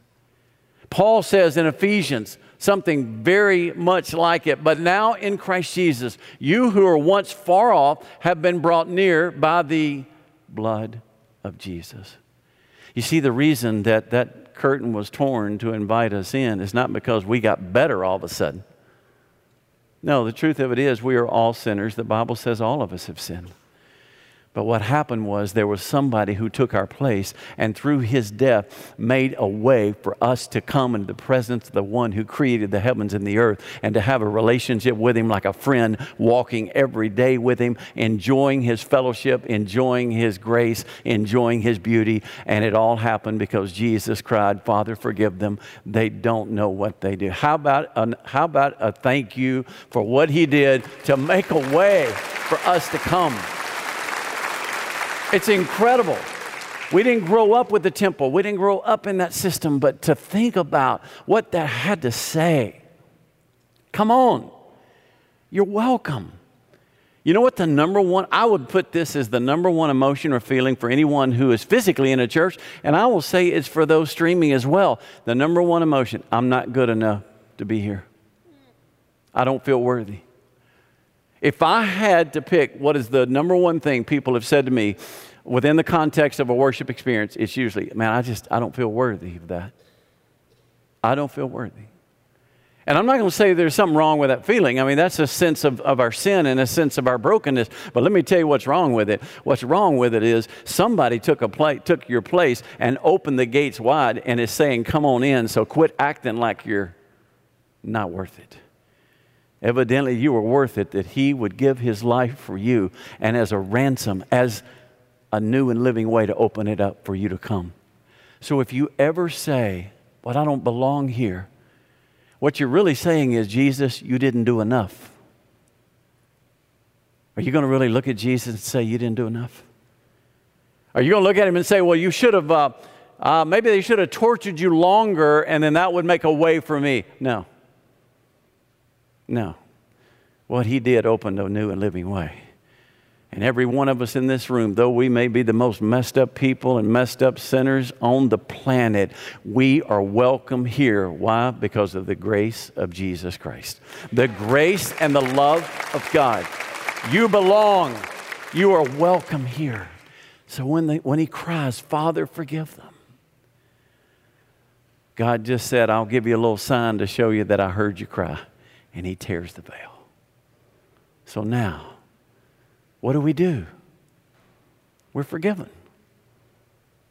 Paul 0.91 1.23
says 1.23 1.57
in 1.57 1.67
Ephesians 1.67 2.39
something 2.59 3.23
very 3.23 3.73
much 3.73 4.13
like 4.13 4.47
it. 4.47 4.65
But 4.65 4.81
now 4.81 5.15
in 5.15 5.39
Christ 5.39 5.75
Jesus, 5.75 6.19
you 6.39 6.71
who 6.71 6.83
were 6.83 6.99
once 6.99 7.33
far 7.33 7.73
off 7.73 8.07
have 8.21 8.43
been 8.43 8.61
brought 8.61 8.89
near 8.89 9.31
by 9.31 9.63
the 9.63 10.05
blood 10.49 11.03
of 11.45 11.59
Jesus. 11.59 12.17
You 12.95 13.03
see, 13.03 13.21
the 13.21 13.33
reason 13.33 13.83
that 13.83 14.11
that 14.11 14.46
curtain 14.57 14.92
was 14.92 15.11
torn 15.11 15.59
to 15.59 15.73
invite 15.73 16.12
us 16.12 16.35
in 16.35 16.61
is 16.61 16.75
not 16.75 16.92
because 16.92 17.25
we 17.25 17.40
got 17.40 17.73
better 17.73 18.05
all 18.05 18.16
of 18.16 18.25
a 18.25 18.29
sudden. 18.29 18.64
No, 20.03 20.25
the 20.25 20.33
truth 20.33 20.59
of 20.61 20.73
it 20.73 20.79
is 20.79 21.03
we 21.03 21.16
are 21.16 21.27
all 21.27 21.53
sinners. 21.53 21.95
The 21.95 22.05
Bible 22.05 22.37
says 22.37 22.61
all 22.61 22.83
of 22.83 22.92
us 22.92 23.07
have 23.07 23.21
sinned. 23.21 23.51
But 24.57 24.64
what 24.64 24.81
happened 24.81 25.27
was 25.27 25.53
there 25.53 25.66
was 25.66 25.83
somebody 25.83 26.33
who 26.33 26.49
took 26.49 26.73
our 26.73 26.87
place 26.87 27.35
and 27.59 27.77
through 27.77 27.99
his 27.99 28.31
death 28.31 28.95
made 28.97 29.35
a 29.37 29.47
way 29.47 29.92
for 29.92 30.16
us 30.19 30.47
to 30.47 30.62
come 30.62 30.95
into 30.95 31.09
the 31.09 31.14
presence 31.14 31.66
of 31.66 31.75
the 31.75 31.83
one 31.83 32.12
who 32.12 32.25
created 32.25 32.71
the 32.71 32.81
heavens 32.81 33.12
and 33.12 33.27
the 33.27 33.37
earth 33.37 33.62
and 33.83 33.92
to 33.92 34.01
have 34.01 34.23
a 34.23 34.27
relationship 34.27 34.97
with 34.97 35.14
him 35.14 35.29
like 35.29 35.45
a 35.45 35.53
friend, 35.53 35.99
walking 36.16 36.71
every 36.71 37.11
day 37.11 37.37
with 37.37 37.59
him, 37.59 37.77
enjoying 37.97 38.62
his 38.62 38.81
fellowship, 38.81 39.45
enjoying 39.45 40.11
his 40.11 40.38
grace, 40.38 40.87
enjoying 41.05 41.61
his 41.61 41.79
beauty. 41.79 42.23
And 42.47 42.64
it 42.64 42.73
all 42.73 42.97
happened 42.97 43.38
because 43.38 43.75
Jesus 43.75 44.23
cried, 44.23 44.62
Father, 44.62 44.97
forgive 44.97 45.38
them. 45.38 45.59
They 45.85 46.09
don't 46.09 46.53
know 46.53 46.71
what 46.71 47.03
they 47.03 47.14
do. 47.14 47.29
How 47.29 47.57
about 47.57 47.92
a, 47.95 48.16
how 48.25 48.47
about 48.47 48.75
a 48.81 48.90
thank 48.90 49.37
you 49.37 49.66
for 49.90 50.03
what 50.03 50.31
he 50.31 50.47
did 50.47 50.83
to 51.05 51.19
make 51.19 51.51
a 51.51 51.77
way 51.77 52.11
for 52.49 52.57
us 52.61 52.88
to 52.92 52.97
come? 52.97 53.38
It's 55.33 55.49
incredible. 55.49 56.19
We 56.93 57.03
didn't 57.03 57.25
grow 57.25 57.53
up 57.53 57.73
with 57.73 57.83
the 57.83 57.91
temple, 57.91 58.31
we 58.31 58.43
didn't 58.43 58.59
grow 58.59 58.79
up 58.79 59.07
in 59.07 59.19
that 59.19 59.33
system, 59.33 59.81
but 59.81 60.03
to 60.03 60.15
think 60.15 60.55
about 60.55 61.03
what 61.27 61.53
that 61.53 61.67
had 61.67 62.03
to 62.03 62.12
say. 62.12 62.81
Come 63.91 64.11
on, 64.11 64.51
you're 65.51 65.65
welcome. 65.65 66.33
You 67.25 67.33
know 67.35 67.41
what 67.41 67.57
the 67.57 67.67
number 67.67 68.01
one, 68.01 68.29
I 68.31 68.45
would 68.45 68.69
put 68.69 68.93
this 68.93 69.17
as 69.17 69.31
the 69.31 69.41
number 69.41 69.69
one 69.69 69.91
emotion 69.91 70.33
or 70.33 70.39
feeling 70.39 70.77
for 70.77 70.89
anyone 70.89 71.33
who 71.33 71.51
is 71.51 71.65
physically 71.65 72.12
in 72.12 72.21
a 72.21 72.29
church, 72.29 72.57
and 72.85 72.95
I 72.95 73.07
will 73.07 73.21
say 73.21 73.49
it's 73.49 73.67
for 73.67 73.85
those 73.85 74.12
streaming 74.12 74.53
as 74.53 74.65
well. 74.65 75.01
The 75.25 75.35
number 75.35 75.61
one 75.61 75.83
emotion 75.83 76.23
I'm 76.31 76.49
not 76.49 76.73
good 76.73 76.89
enough 76.89 77.25
to 77.59 77.65
be 77.65 77.81
here. 77.81 78.05
I 79.35 79.43
don't 79.43 79.65
feel 79.65 79.83
worthy. 79.83 80.21
If 81.40 81.62
I 81.62 81.83
had 81.83 82.33
to 82.35 82.42
pick 82.42 82.77
what 82.79 82.96
is 82.96 83.09
the 83.09 83.27
number 83.27 83.55
one 83.57 83.81
thing 83.81 84.05
people 84.05 84.35
have 84.35 84.46
said 84.46 84.66
to 84.66 84.72
me 84.72 84.96
within 85.44 85.77
the 85.77 85.85
context 85.85 86.40
of 86.40 86.49
a 86.49 86.55
worship 86.55 86.90
experience, 86.90 87.37
it's 87.37 87.57
usually, 87.57 87.90
man, 87.94 88.12
I 88.12 88.22
just, 88.22 88.49
I 88.51 88.59
don't 88.59 88.75
feel 88.75 88.88
worthy 88.88 89.37
of 89.37 89.49
that. 89.49 89.72
I 91.05 91.14
don't 91.14 91.31
feel 91.31 91.46
worthy. 91.46 91.85
And 92.88 92.96
I'm 92.96 93.05
not 93.05 93.18
going 93.18 93.29
to 93.29 93.35
say 93.35 93.53
there's 93.53 93.75
something 93.75 93.96
wrong 93.96 94.18
with 94.18 94.31
that 94.31 94.46
feeling. 94.46 94.79
I 94.79 94.85
mean, 94.85 94.96
that's 94.96 95.18
a 95.18 95.27
sense 95.27 95.64
of, 95.64 95.81
of 95.81 95.99
our 95.99 96.12
sin 96.12 96.46
and 96.46 96.61
a 96.61 96.66
sense 96.68 96.99
of 96.99 97.09
our 97.09 97.18
brokenness. 97.18 97.68
But 97.92 98.05
let 98.05 98.12
me 98.12 98.22
tell 98.22 98.38
you 98.38 98.46
what's 98.46 98.68
wrong 98.68 98.92
with 98.92 99.11
it. 99.11 99.22
What's 99.42 99.64
wrong 99.64 99.96
with 99.96 100.14
it 100.14 100.22
is 100.22 100.46
somebody 100.64 101.18
took, 101.18 101.42
a 101.42 101.49
pla- 101.49 101.75
took 101.75 102.09
your 102.09 102.22
place 102.22 102.62
and 102.79 102.96
opened 103.03 103.40
the 103.40 103.46
gates 103.46 103.81
wide 103.81 104.18
and 104.18 104.38
is 104.38 104.53
saying, 104.53 104.85
come 104.85 105.05
on 105.05 105.25
in. 105.25 105.49
So 105.49 105.64
quit 105.64 105.96
acting 105.99 106.37
like 106.37 106.64
you're 106.64 106.94
not 107.83 108.12
worth 108.12 108.38
it. 108.38 108.57
Evidently, 109.62 110.14
you 110.14 110.33
were 110.33 110.42
worth 110.42 110.77
it 110.79 110.90
that 110.90 111.07
He 111.07 111.33
would 111.33 111.57
give 111.57 111.79
His 111.79 112.05
life 112.05 112.38
for 112.38 112.57
you 112.59 112.90
and 113.21 113.37
as 113.37 113.53
a 113.53 113.59
ransom, 113.59 114.25
as 114.31 114.62
a 115.33 115.40
new 115.40 115.71
and 115.71 115.83
living 115.83 116.09
way 116.09 116.27
to 116.27 116.35
open 116.35 116.69
it 116.69 116.81
up 116.81 117.05
for 117.05 117.14
you 117.14 117.29
to 117.29 117.38
come. 117.38 117.73
So 118.40 118.61
if 118.61 118.73
you 118.73 118.90
ever 118.99 119.29
say, 119.29 119.92
But 120.23 120.37
I 120.37 120.45
don't 120.45 120.64
belong 120.64 121.09
here, 121.09 121.49
what 122.38 122.61
you're 122.61 122.69
really 122.69 122.95
saying 122.95 123.33
is, 123.33 123.49
Jesus, 123.49 124.03
you 124.03 124.19
didn't 124.19 124.45
do 124.45 124.61
enough. 124.61 125.11
Are 127.37 127.42
you 127.42 127.53
going 127.53 127.62
to 127.62 127.69
really 127.69 127.88
look 127.88 128.09
at 128.09 128.16
Jesus 128.16 128.49
and 128.49 128.59
say, 128.59 128.83
You 128.83 128.99
didn't 128.99 129.16
do 129.16 129.27
enough? 129.27 129.62
Are 130.95 131.03
you 131.03 131.11
going 131.11 131.23
to 131.23 131.29
look 131.29 131.37
at 131.37 131.47
him 131.47 131.57
and 131.57 131.66
say, 131.66 131.81
Well, 131.81 131.97
you 131.97 132.11
should 132.11 132.35
have, 132.35 132.51
uh, 132.51 132.71
uh, 133.21 133.45
maybe 133.45 133.71
they 133.71 133.81
should 133.81 133.99
have 133.99 134.11
tortured 134.11 134.61
you 134.61 134.77
longer 134.77 135.42
and 135.42 135.62
then 135.62 135.75
that 135.75 135.92
would 135.92 136.05
make 136.05 136.25
a 136.25 136.33
way 136.33 136.61
for 136.61 136.79
me? 136.79 137.05
No. 137.21 137.47
No. 139.29 139.57
What 140.47 140.67
he 140.67 140.79
did 140.79 141.07
opened 141.07 141.41
a 141.41 141.49
new 141.49 141.71
and 141.71 141.81
living 141.81 142.09
way. 142.09 142.43
And 143.33 143.43
every 143.43 143.67
one 143.67 143.89
of 143.89 144.01
us 144.01 144.17
in 144.17 144.29
this 144.29 144.49
room, 144.49 144.75
though 144.75 144.91
we 144.91 145.09
may 145.09 145.29
be 145.29 145.43
the 145.43 145.53
most 145.53 145.83
messed 145.83 146.17
up 146.17 146.35
people 146.35 146.79
and 146.79 146.89
messed 146.89 147.23
up 147.23 147.39
sinners 147.39 147.93
on 148.01 148.29
the 148.29 148.39
planet, 148.39 149.11
we 149.45 149.83
are 149.83 150.03
welcome 150.03 150.65
here. 150.65 151.11
Why? 151.11 151.51
Because 151.51 151.95
of 151.95 152.07
the 152.07 152.15
grace 152.15 152.71
of 152.77 152.91
Jesus 152.91 153.37
Christ. 153.37 153.81
The 154.12 154.29
grace 154.29 154.93
and 155.01 155.15
the 155.15 155.21
love 155.21 155.62
of 155.93 156.09
God. 156.12 156.47
You 157.11 157.29
belong. 157.29 157.95
You 158.55 158.73
are 158.73 158.85
welcome 158.85 159.45
here. 159.45 159.89
So 160.47 160.65
when, 160.65 160.87
they, 160.87 160.99
when 160.99 161.19
he 161.19 161.27
cries, 161.27 161.81
Father, 161.81 162.27
forgive 162.27 162.77
them, 162.77 162.95
God 165.17 165.45
just 165.45 165.67
said, 165.67 165.91
I'll 165.91 166.07
give 166.07 166.27
you 166.27 166.37
a 166.37 166.39
little 166.39 166.57
sign 166.57 166.99
to 166.99 167.07
show 167.07 167.31
you 167.31 167.45
that 167.45 167.59
I 167.59 167.71
heard 167.71 167.99
you 167.99 168.07
cry 168.07 168.39
and 168.97 169.07
he 169.07 169.15
tears 169.15 169.53
the 169.53 169.63
veil. 169.63 170.09
So 171.27 171.43
now, 171.43 171.95
what 173.01 173.13
do 173.13 173.21
we 173.21 173.35
do? 173.35 173.67
We're 175.13 175.23
forgiven. 175.23 175.69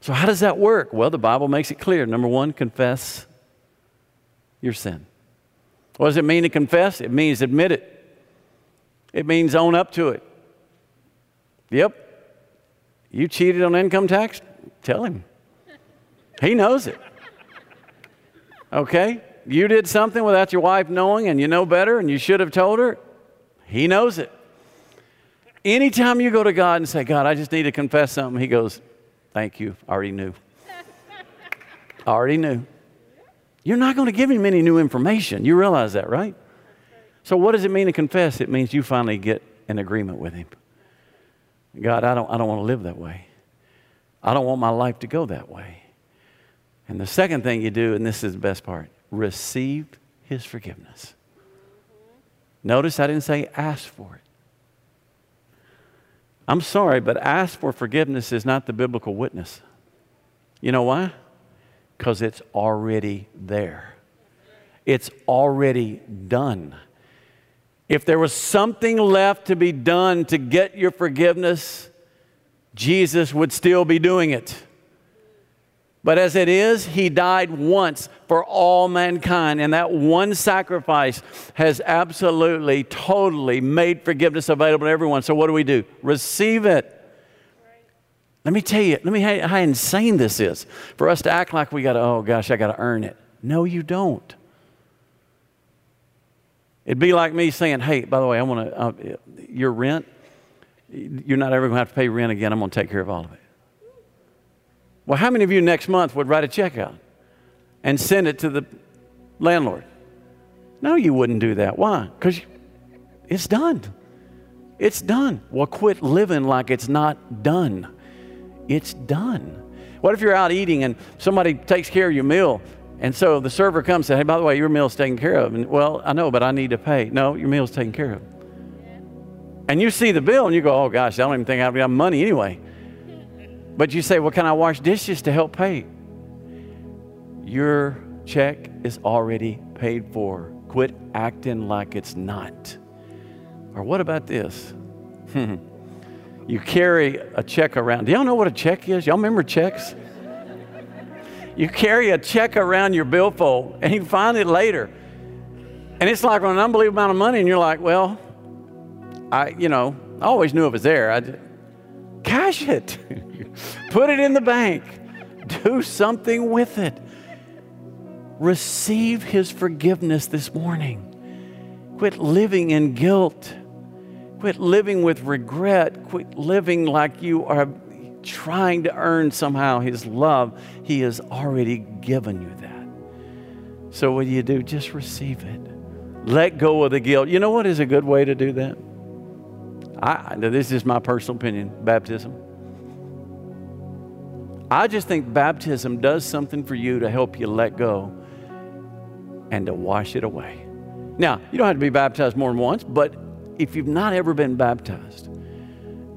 So, 0.01 0.13
how 0.13 0.25
does 0.25 0.41
that 0.41 0.57
work? 0.57 0.91
Well, 0.91 1.09
the 1.09 1.19
Bible 1.19 1.47
makes 1.47 1.71
it 1.71 1.75
clear. 1.75 2.05
Number 2.05 2.27
one, 2.27 2.53
confess 2.53 3.25
your 4.61 4.73
sin. 4.73 5.05
What 5.97 6.07
does 6.07 6.17
it 6.17 6.25
mean 6.25 6.43
to 6.43 6.49
confess? 6.49 7.01
It 7.01 7.11
means 7.11 7.41
admit 7.41 7.71
it, 7.71 8.17
it 9.13 9.25
means 9.25 9.55
own 9.55 9.75
up 9.75 9.91
to 9.93 10.09
it. 10.09 10.23
Yep. 11.69 12.01
You 13.11 13.27
cheated 13.27 13.61
on 13.61 13.75
income 13.75 14.07
tax? 14.07 14.41
Tell 14.81 15.03
him. 15.03 15.23
He 16.41 16.53
knows 16.53 16.87
it. 16.87 16.99
Okay? 18.73 19.21
You 19.45 19.67
did 19.67 19.87
something 19.87 20.23
without 20.23 20.51
your 20.51 20.61
wife 20.61 20.89
knowing 20.89 21.27
and 21.27 21.39
you 21.39 21.47
know 21.47 21.65
better 21.65 21.99
and 21.99 22.09
you 22.09 22.17
should 22.17 22.39
have 22.39 22.51
told 22.51 22.79
her, 22.79 22.97
He 23.65 23.87
knows 23.87 24.17
it. 24.17 24.31
Anytime 25.63 26.21
you 26.21 26.31
go 26.31 26.43
to 26.43 26.53
God 26.53 26.77
and 26.77 26.89
say, 26.89 27.03
God, 27.03 27.25
I 27.25 27.33
just 27.33 27.51
need 27.51 27.63
to 27.63 27.71
confess 27.71 28.11
something, 28.11 28.39
He 28.39 28.47
goes, 28.47 28.81
Thank 29.33 29.59
you. 29.59 29.75
I 29.87 29.91
already 29.91 30.11
knew. 30.11 30.33
I 32.07 32.09
already 32.11 32.37
knew. 32.37 32.65
You're 33.63 33.77
not 33.77 33.95
going 33.95 34.05
to 34.05 34.11
give 34.11 34.29
Him 34.29 34.45
any 34.45 34.61
new 34.61 34.77
information. 34.77 35.43
You 35.43 35.57
realize 35.57 35.93
that, 35.93 36.09
right? 36.09 36.35
So, 37.23 37.35
what 37.35 37.53
does 37.53 37.65
it 37.65 37.71
mean 37.71 37.87
to 37.87 37.91
confess? 37.91 38.39
It 38.39 38.49
means 38.49 38.73
you 38.73 38.83
finally 38.83 39.17
get 39.17 39.41
an 39.67 39.79
agreement 39.79 40.19
with 40.19 40.33
Him. 40.33 40.47
God, 41.81 42.03
I 42.03 42.15
don't, 42.15 42.29
I 42.29 42.37
don't 42.37 42.47
want 42.47 42.59
to 42.59 42.65
live 42.65 42.83
that 42.83 42.97
way. 42.97 43.25
I 44.23 44.33
don't 44.33 44.45
want 44.45 44.59
my 44.59 44.69
life 44.69 44.99
to 44.99 45.07
go 45.07 45.25
that 45.25 45.49
way. 45.49 45.83
And 46.87 47.01
the 47.01 47.07
second 47.07 47.43
thing 47.43 47.61
you 47.61 47.71
do, 47.71 47.95
and 47.95 48.05
this 48.05 48.23
is 48.23 48.33
the 48.33 48.39
best 48.39 48.63
part, 48.63 48.89
received 49.11 49.97
his 50.23 50.45
forgiveness. 50.45 51.13
Notice 52.63 52.99
I 52.99 53.07
didn't 53.07 53.23
say 53.23 53.49
ask 53.55 53.87
for 53.87 54.15
it. 54.15 54.21
I'm 56.47 56.61
sorry, 56.61 56.99
but 56.99 57.17
ask 57.17 57.59
for 57.59 57.71
forgiveness 57.71 58.31
is 58.31 58.45
not 58.45 58.65
the 58.65 58.73
biblical 58.73 59.15
witness. 59.15 59.61
You 60.61 60.71
know 60.71 60.83
why? 60.83 61.13
Because 61.97 62.21
it's 62.21 62.41
already 62.53 63.27
there, 63.35 63.93
it's 64.85 65.09
already 65.27 66.01
done. 66.27 66.75
If 67.87 68.03
there 68.03 68.17
was 68.17 68.33
something 68.33 68.97
left 68.97 69.47
to 69.47 69.55
be 69.55 69.71
done 69.71 70.25
to 70.25 70.39
get 70.39 70.75
your 70.75 70.89
forgiveness, 70.89 71.87
Jesus 72.73 73.31
would 73.31 73.53
still 73.53 73.85
be 73.85 73.99
doing 73.99 74.31
it. 74.31 74.63
But 76.05 76.19
as 76.19 76.35
it 76.35 76.47
is, 76.47 76.85
he 76.85 77.09
died 77.09 77.49
once 77.49 78.09
for 78.27 78.45
all 78.45 78.87
mankind. 78.87 79.59
And 79.59 79.73
that 79.73 79.91
one 79.91 80.35
sacrifice 80.35 81.23
has 81.55 81.81
absolutely, 81.83 82.83
totally 82.83 83.59
made 83.59 84.03
forgiveness 84.03 84.47
available 84.47 84.85
to 84.85 84.91
everyone. 84.91 85.23
So 85.23 85.33
what 85.33 85.47
do 85.47 85.53
we 85.53 85.63
do? 85.63 85.83
Receive 86.03 86.65
it. 86.65 86.91
Let 88.45 88.53
me 88.53 88.61
tell 88.61 88.83
you, 88.83 88.99
let 89.03 89.11
me 89.11 89.19
how, 89.19 89.47
how 89.47 89.57
insane 89.57 90.17
this 90.17 90.39
is 90.39 90.67
for 90.95 91.09
us 91.09 91.23
to 91.23 91.31
act 91.31 91.53
like 91.53 91.71
we 91.71 91.81
got 91.81 91.93
to, 91.93 92.01
oh 92.01 92.21
gosh, 92.21 92.51
I 92.51 92.55
got 92.55 92.67
to 92.67 92.79
earn 92.79 93.03
it. 93.03 93.17
No, 93.41 93.63
you 93.63 93.81
don't. 93.81 94.35
It'd 96.85 96.99
be 96.99 97.13
like 97.13 97.33
me 97.33 97.49
saying, 97.49 97.79
hey, 97.79 98.05
by 98.05 98.19
the 98.19 98.27
way, 98.27 98.37
I 98.37 98.43
want 98.43 98.69
to, 98.69 98.79
uh, 98.79 98.93
your 99.49 99.71
rent, 99.71 100.05
you're 100.87 101.35
not 101.35 101.51
ever 101.51 101.65
going 101.67 101.77
to 101.77 101.79
have 101.79 101.89
to 101.89 101.95
pay 101.95 102.09
rent 102.09 102.31
again. 102.31 102.53
I'm 102.53 102.59
going 102.59 102.69
to 102.69 102.79
take 102.79 102.91
care 102.91 103.01
of 103.01 103.09
all 103.09 103.25
of 103.25 103.33
it. 103.33 103.39
Well, 105.05 105.17
how 105.17 105.29
many 105.29 105.43
of 105.43 105.51
you 105.51 105.61
next 105.61 105.87
month 105.87 106.15
would 106.15 106.27
write 106.27 106.43
a 106.43 106.47
check 106.47 106.77
out 106.77 106.95
and 107.83 107.99
send 107.99 108.27
it 108.27 108.39
to 108.39 108.49
the 108.49 108.65
landlord? 109.39 109.83
No, 110.81 110.95
you 110.95 111.13
wouldn't 111.13 111.39
do 111.39 111.55
that. 111.55 111.77
Why? 111.77 112.09
Because 112.17 112.41
it's 113.27 113.47
done. 113.47 113.81
It's 114.77 115.01
done. 115.01 115.41
Well, 115.51 115.67
quit 115.67 116.01
living 116.01 116.43
like 116.43 116.69
it's 116.69 116.87
not 116.87 117.43
done. 117.43 117.95
It's 118.67 118.93
done. 118.93 119.61
What 120.01 120.13
if 120.13 120.21
you're 120.21 120.35
out 120.35 120.51
eating 120.51 120.83
and 120.83 120.95
somebody 121.17 121.53
takes 121.53 121.89
care 121.89 122.07
of 122.07 122.13
your 122.13 122.23
meal 122.23 122.61
and 122.99 123.13
so 123.13 123.39
the 123.39 123.49
server 123.49 123.83
comes 123.83 123.97
and 123.97 124.05
says, 124.05 124.17
Hey, 124.19 124.23
by 124.23 124.37
the 124.37 124.43
way, 124.43 124.57
your 124.57 124.69
meal's 124.69 124.95
taken 124.95 125.17
care 125.17 125.35
of. 125.35 125.53
And 125.53 125.65
well, 125.65 126.01
I 126.05 126.13
know, 126.13 126.31
but 126.31 126.43
I 126.43 126.51
need 126.51 126.69
to 126.69 126.77
pay. 126.77 127.09
No, 127.09 127.35
your 127.35 127.47
meal's 127.47 127.71
taken 127.71 127.91
care 127.91 128.13
of. 128.13 128.21
And 129.67 129.81
you 129.81 129.89
see 129.89 130.11
the 130.11 130.21
bill 130.21 130.45
and 130.45 130.55
you 130.55 130.61
go, 130.61 130.83
Oh 130.83 130.89
gosh, 130.89 131.19
I 131.19 131.23
don't 131.23 131.33
even 131.33 131.45
think 131.45 131.61
I 131.61 131.79
have 131.79 131.89
money 131.89 132.21
anyway. 132.21 132.59
But 133.77 133.93
you 133.93 134.01
say, 134.01 134.19
well, 134.19 134.31
can 134.31 134.45
I 134.45 134.53
wash 134.53 134.79
dishes 134.79 135.21
to 135.23 135.31
help 135.31 135.55
pay? 135.55 135.85
Your 137.43 137.97
check 138.25 138.69
is 138.83 138.99
already 139.03 139.59
paid 139.75 140.11
for. 140.13 140.51
Quit 140.69 140.95
acting 141.13 141.67
like 141.67 141.95
it's 141.95 142.15
not. 142.15 142.77
Or 143.75 143.83
what 143.83 144.01
about 144.01 144.27
this? 144.27 144.73
you 146.47 146.59
carry 146.59 147.17
a 147.17 147.43
check 147.43 147.77
around. 147.77 148.05
Do 148.05 148.11
y'all 148.11 148.23
know 148.23 148.35
what 148.35 148.47
a 148.47 148.51
check 148.51 148.87
is? 148.87 149.05
Y'all 149.05 149.17
remember 149.17 149.43
checks? 149.43 149.95
you 151.55 151.69
carry 151.69 152.09
a 152.09 152.17
check 152.17 152.57
around 152.57 152.93
your 152.93 153.05
billfold 153.05 153.79
and 153.81 153.93
you 153.93 154.03
find 154.03 154.37
it 154.37 154.47
later. 154.47 154.89
And 155.99 156.09
it's 156.09 156.23
like 156.23 156.41
an 156.41 156.57
unbelievable 156.57 156.99
amount 156.99 157.11
of 157.11 157.17
money, 157.17 157.39
and 157.39 157.47
you're 157.47 157.57
like, 157.57 157.79
well, 157.79 158.19
I, 159.31 159.55
you 159.57 159.69
know, 159.69 159.95
I 160.19 160.25
always 160.25 160.53
knew 160.53 160.65
it 160.65 160.71
was 160.71 160.83
there. 160.83 161.09
I 161.09 161.21
cash 162.23 162.67
it, 162.67 162.97
put 163.89 164.09
it 164.09 164.19
in 164.19 164.33
the 164.33 164.41
bank, 164.41 164.83
do 165.63 165.81
something 165.81 166.49
with 166.49 166.77
it. 166.77 166.97
Receive 168.39 169.23
His 169.23 169.51
forgiveness 169.51 170.27
this 170.27 170.53
morning. 170.53 171.95
Quit 171.97 172.17
living 172.17 172.71
in 172.71 172.93
guilt. 172.93 173.53
Quit 174.39 174.59
living 174.59 175.03
with 175.03 175.21
regret. 175.21 176.03
Quit 176.09 176.37
living 176.37 176.85
like 176.85 177.21
you 177.21 177.45
are 177.45 177.69
trying 178.23 178.83
to 178.83 178.93
earn 178.93 179.31
somehow 179.31 179.79
His 179.79 180.05
love. 180.05 180.61
He 180.83 181.01
has 181.01 181.21
already 181.21 181.77
given 181.77 182.41
you 182.41 182.53
that. 182.61 183.95
So, 183.95 184.11
what 184.11 184.25
do 184.25 184.31
you 184.31 184.43
do? 184.43 184.61
Just 184.61 184.93
receive 184.93 185.43
it. 185.43 185.61
Let 186.25 186.57
go 186.57 186.83
of 186.83 186.91
the 186.91 186.99
guilt. 186.99 187.29
You 187.29 187.39
know 187.39 187.51
what 187.51 187.65
is 187.65 187.79
a 187.79 187.85
good 187.85 188.03
way 188.03 188.25
to 188.25 188.35
do 188.35 188.51
that? 188.53 188.77
I, 190.01 190.35
this 190.35 190.71
is 190.71 190.83
my 190.83 190.99
personal 190.99 191.37
opinion 191.37 191.71
baptism. 191.85 192.44
I 194.69 194.87
just 194.87 195.07
think 195.07 195.31
baptism 195.31 196.01
does 196.01 196.25
something 196.25 196.63
for 196.63 196.75
you 196.75 196.99
to 196.99 197.09
help 197.09 197.39
you 197.39 197.47
let 197.47 197.77
go 197.77 198.11
and 199.51 199.65
to 199.67 199.73
wash 199.73 200.15
it 200.15 200.23
away. 200.23 200.65
Now, 201.17 201.39
you 201.51 201.57
don't 201.57 201.67
have 201.67 201.75
to 201.75 201.79
be 201.79 201.89
baptized 201.89 202.35
more 202.35 202.49
than 202.49 202.57
once, 202.59 202.83
but 202.83 203.15
if 203.57 203.75
you've 203.75 203.87
not 203.87 204.13
ever 204.13 204.33
been 204.33 204.55
baptized, 204.55 205.29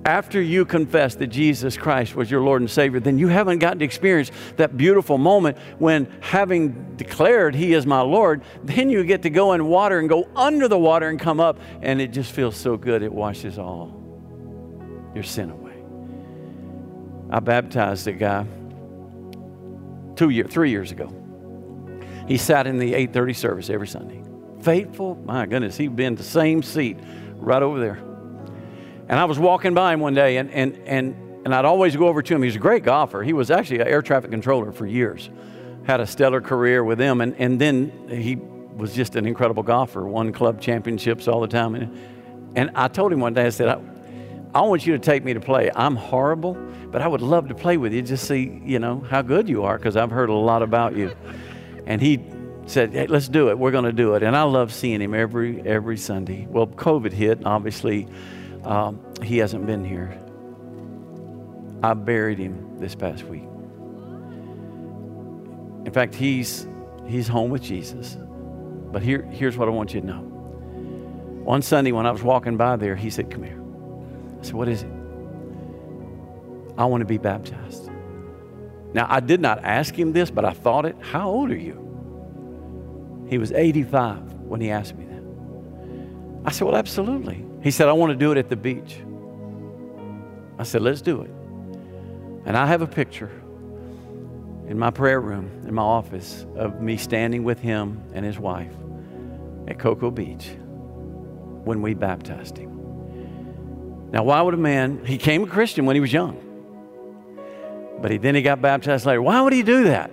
after 0.05 0.41
you 0.41 0.65
confess 0.65 1.15
that 1.17 1.27
Jesus 1.27 1.77
Christ 1.77 2.17
was 2.17 2.31
your 2.31 2.41
Lord 2.41 2.63
and 2.63 2.71
Savior, 2.71 2.99
then 2.99 3.19
you 3.19 3.29
haven't 3.29 3.59
gotten 3.59 3.81
to 3.81 3.85
experience 3.85 4.31
that 4.57 4.77
beautiful 4.77 5.19
moment 5.19 5.59
when, 5.79 6.11
having 6.21 6.97
declared 6.97 7.55
He 7.55 7.75
is 7.75 7.85
my 7.85 8.01
Lord, 8.01 8.43
then 8.65 8.89
you 8.89 9.05
get 9.05 9.23
to 9.23 9.31
go 9.31 9.53
in 9.53 9.67
water 9.67 9.99
and 9.99 10.09
go 10.09 10.27
under 10.35 10.67
the 10.67 10.79
water 10.79 11.09
and 11.09 11.21
come 11.21 11.41
up, 11.41 11.61
and 11.83 12.01
it 12.01 12.13
just 12.13 12.33
feels 12.33 12.57
so 12.57 12.79
good. 12.79 13.03
It 13.03 13.13
washes 13.13 13.59
all 13.59 13.93
your 15.15 15.25
sin 15.25 15.51
away. 15.51 15.68
I 17.31 17.41
baptized 17.41 18.07
a 18.07 18.13
guy 18.13 18.47
two 20.17 20.31
years, 20.31 20.51
three 20.51 20.71
years 20.71 20.93
ago. 20.93 21.13
He 22.27 22.37
sat 22.37 22.67
in 22.67 22.79
the 22.79 22.95
8:30 22.95 23.37
service 23.37 23.71
every 23.71 23.87
Sunday. 23.87 24.23
Faithful, 24.61 25.15
my 25.25 25.47
goodness, 25.47 25.77
he'd 25.77 25.97
been 25.97 26.15
the 26.15 26.23
same 26.23 26.63
seat 26.63 26.99
right 27.37 27.63
over 27.63 27.79
there. 27.79 27.99
And 29.09 29.19
I 29.19 29.25
was 29.25 29.39
walking 29.39 29.73
by 29.73 29.95
him 29.95 30.01
one 30.01 30.15
day, 30.15 30.37
and, 30.37 30.51
and, 30.51 30.77
and, 30.87 31.15
and 31.45 31.55
I'd 31.55 31.65
always 31.65 31.97
go 31.97 32.09
over 32.09 32.21
to 32.21 32.35
him. 32.35 32.43
He 32.43 32.49
was 32.49 32.57
a 32.57 32.61
great 32.61 32.83
golfer. 32.83 33.23
He 33.23 33.33
was 33.33 33.51
actually 33.51 33.81
an 33.81 33.89
air 33.89 34.03
traffic 34.03 34.31
controller 34.31 34.73
for 34.73 34.87
years, 34.87 35.31
had 35.85 36.01
a 36.01 36.07
stellar 36.07 36.41
career 36.43 36.85
with 36.85 36.99
them, 36.99 37.21
and, 37.23 37.35
and 37.39 37.59
then 37.59 37.91
he 38.11 38.37
was 38.37 38.95
just 38.95 39.17
an 39.17 39.27
incredible 39.27 39.63
golfer, 39.63 40.07
won 40.07 40.33
club 40.33 40.61
championships 40.61 41.27
all 41.27 41.41
the 41.41 41.49
time. 41.49 41.75
And, 41.75 41.99
and 42.55 42.71
I 42.75 42.89
told 42.89 43.13
him 43.13 43.21
one 43.21 43.33
day, 43.33 43.47
I 43.47 43.51
said, 43.51 43.69
I, 44.55 44.61
want 44.63 44.87
you 44.87 44.93
to 44.93 44.99
take 44.99 45.25
me 45.25 45.35
to 45.35 45.41
play. 45.41 45.71
I'm 45.75 45.97
horrible, 45.97 46.55
but 46.91 47.03
I 47.03 47.09
would 47.09 47.23
love 47.23 47.49
to 47.49 47.55
play 47.55 47.77
with 47.77 47.93
you, 47.93 48.03
just 48.03 48.27
see, 48.27 48.61
you 48.65 48.79
know, 48.79 49.01
how 49.01 49.23
good 49.23 49.49
you 49.49 49.65
are, 49.65 49.77
because 49.77 49.97
I've 49.97 50.11
heard 50.11 50.31
a 50.31 50.35
lot 50.35 50.63
about 50.63 50.97
you. 50.97 51.15
And 51.87 52.01
he 52.01 52.21
said, 52.67 52.93
hey, 52.93 53.07
let's 53.07 53.29
do 53.29 53.51
it. 53.51 53.59
We're 53.59 53.71
going 53.71 53.85
to 53.85 53.93
do 53.93 54.15
it. 54.15 54.23
And 54.23 54.37
I 54.37 54.43
love 54.43 54.73
seeing 54.73 55.01
him 55.01 55.15
every, 55.15 55.61
every 55.63 55.97
Sunday. 55.97 56.47
Well, 56.49 56.67
COVID 56.67 57.13
hit, 57.13 57.39
and 57.39 57.47
obviously 57.47 58.09
um, 58.65 59.01
he 59.23 59.39
hasn't 59.39 59.67
been 59.67 59.85
here. 59.85 60.19
I 61.83 61.95
buried 61.95 62.39
him 62.39 62.79
this 62.79 62.95
past 62.95 63.25
week. 63.25 63.45
In 65.87 65.93
fact, 65.93 66.15
he's, 66.15 66.67
he's 67.07 67.29
home 67.29 67.51
with 67.51 67.63
Jesus. 67.63 68.19
But 68.91 69.03
here, 69.03 69.23
here's 69.23 69.57
what 69.57 69.69
I 69.69 69.71
want 69.71 69.95
you 69.95 70.01
to 70.01 70.07
know. 70.07 70.21
One 71.45 71.63
Sunday, 71.63 71.93
when 71.93 72.05
I 72.05 72.11
was 72.11 72.23
walking 72.23 72.57
by 72.57 72.77
there, 72.77 72.97
he 72.97 73.09
said, 73.11 73.31
Come 73.31 73.43
here. 73.43 73.58
I 74.41 74.43
said, 74.43 74.55
What 74.55 74.69
is 74.69 74.83
it? 74.83 74.91
I 76.77 76.85
want 76.85 77.01
to 77.01 77.07
be 77.07 77.19
baptized. 77.19 77.91
Now, 78.95 79.07
I 79.09 79.21
did 79.21 79.41
not 79.41 79.65
ask 79.65 79.95
him 79.95 80.13
this, 80.13 80.31
but 80.31 80.45
I 80.45 80.53
thought 80.53 80.87
it. 80.87 80.97
How 81.01 81.29
old 81.29 81.51
are 81.51 81.57
you? 81.57 81.85
He 83.29 83.39
was 83.39 83.53
85 83.53 84.33
when 84.35 84.61
he 84.61 84.71
asked 84.71 84.97
me 84.97 85.05
that. 85.07 85.23
I 86.47 86.51
said, 86.51 86.67
Well, 86.67 86.77
absolutely. 86.77 87.45
He 87.63 87.71
said, 87.71 87.89
I 87.89 87.93
want 87.93 88.11
to 88.11 88.17
do 88.17 88.33
it 88.33 88.39
at 88.39 88.49
the 88.49 88.57
beach. 88.57 88.99
I 90.59 90.65
said, 90.65 90.83
let's 90.83 91.01
do 91.03 91.23
it. 91.23 91.31
And 92.45 92.57
I 92.57 92.67
have 92.67 92.83
a 92.83 92.87
picture 92.87 93.31
in 94.67 94.79
my 94.79 94.91
prayer 94.91 95.21
room, 95.21 95.51
in 95.67 95.75
my 95.75 95.83
office, 95.83 96.47
of 96.57 96.81
me 96.81 96.97
standing 96.97 97.45
with 97.45 97.61
him 97.61 98.03
and 98.13 98.25
his 98.25 98.39
wife 98.39 98.73
at 99.67 99.79
Cocoa 99.79 100.11
Beach 100.11 100.51
when 101.65 101.81
we 101.81 101.95
baptized 101.95 102.59
him. 102.59 102.78
Now, 104.11 104.25
why 104.25 104.41
would 104.41 104.55
a 104.55 104.59
man, 104.59 105.05
he 105.05 105.19
came 105.19 105.45
a 105.45 105.47
Christian 105.47 105.85
when 105.85 105.97
he 105.97 106.01
was 106.01 106.13
young, 106.13 106.41
but 108.01 108.11
he, 108.11 108.17
then 108.19 108.35
he 108.35 108.43
got 108.43 108.63
baptized 108.63 109.05
later. 109.05 109.21
Why 109.21 109.41
would 109.41 109.53
he 109.53 109.63
do 109.63 109.85
that? 109.85 110.11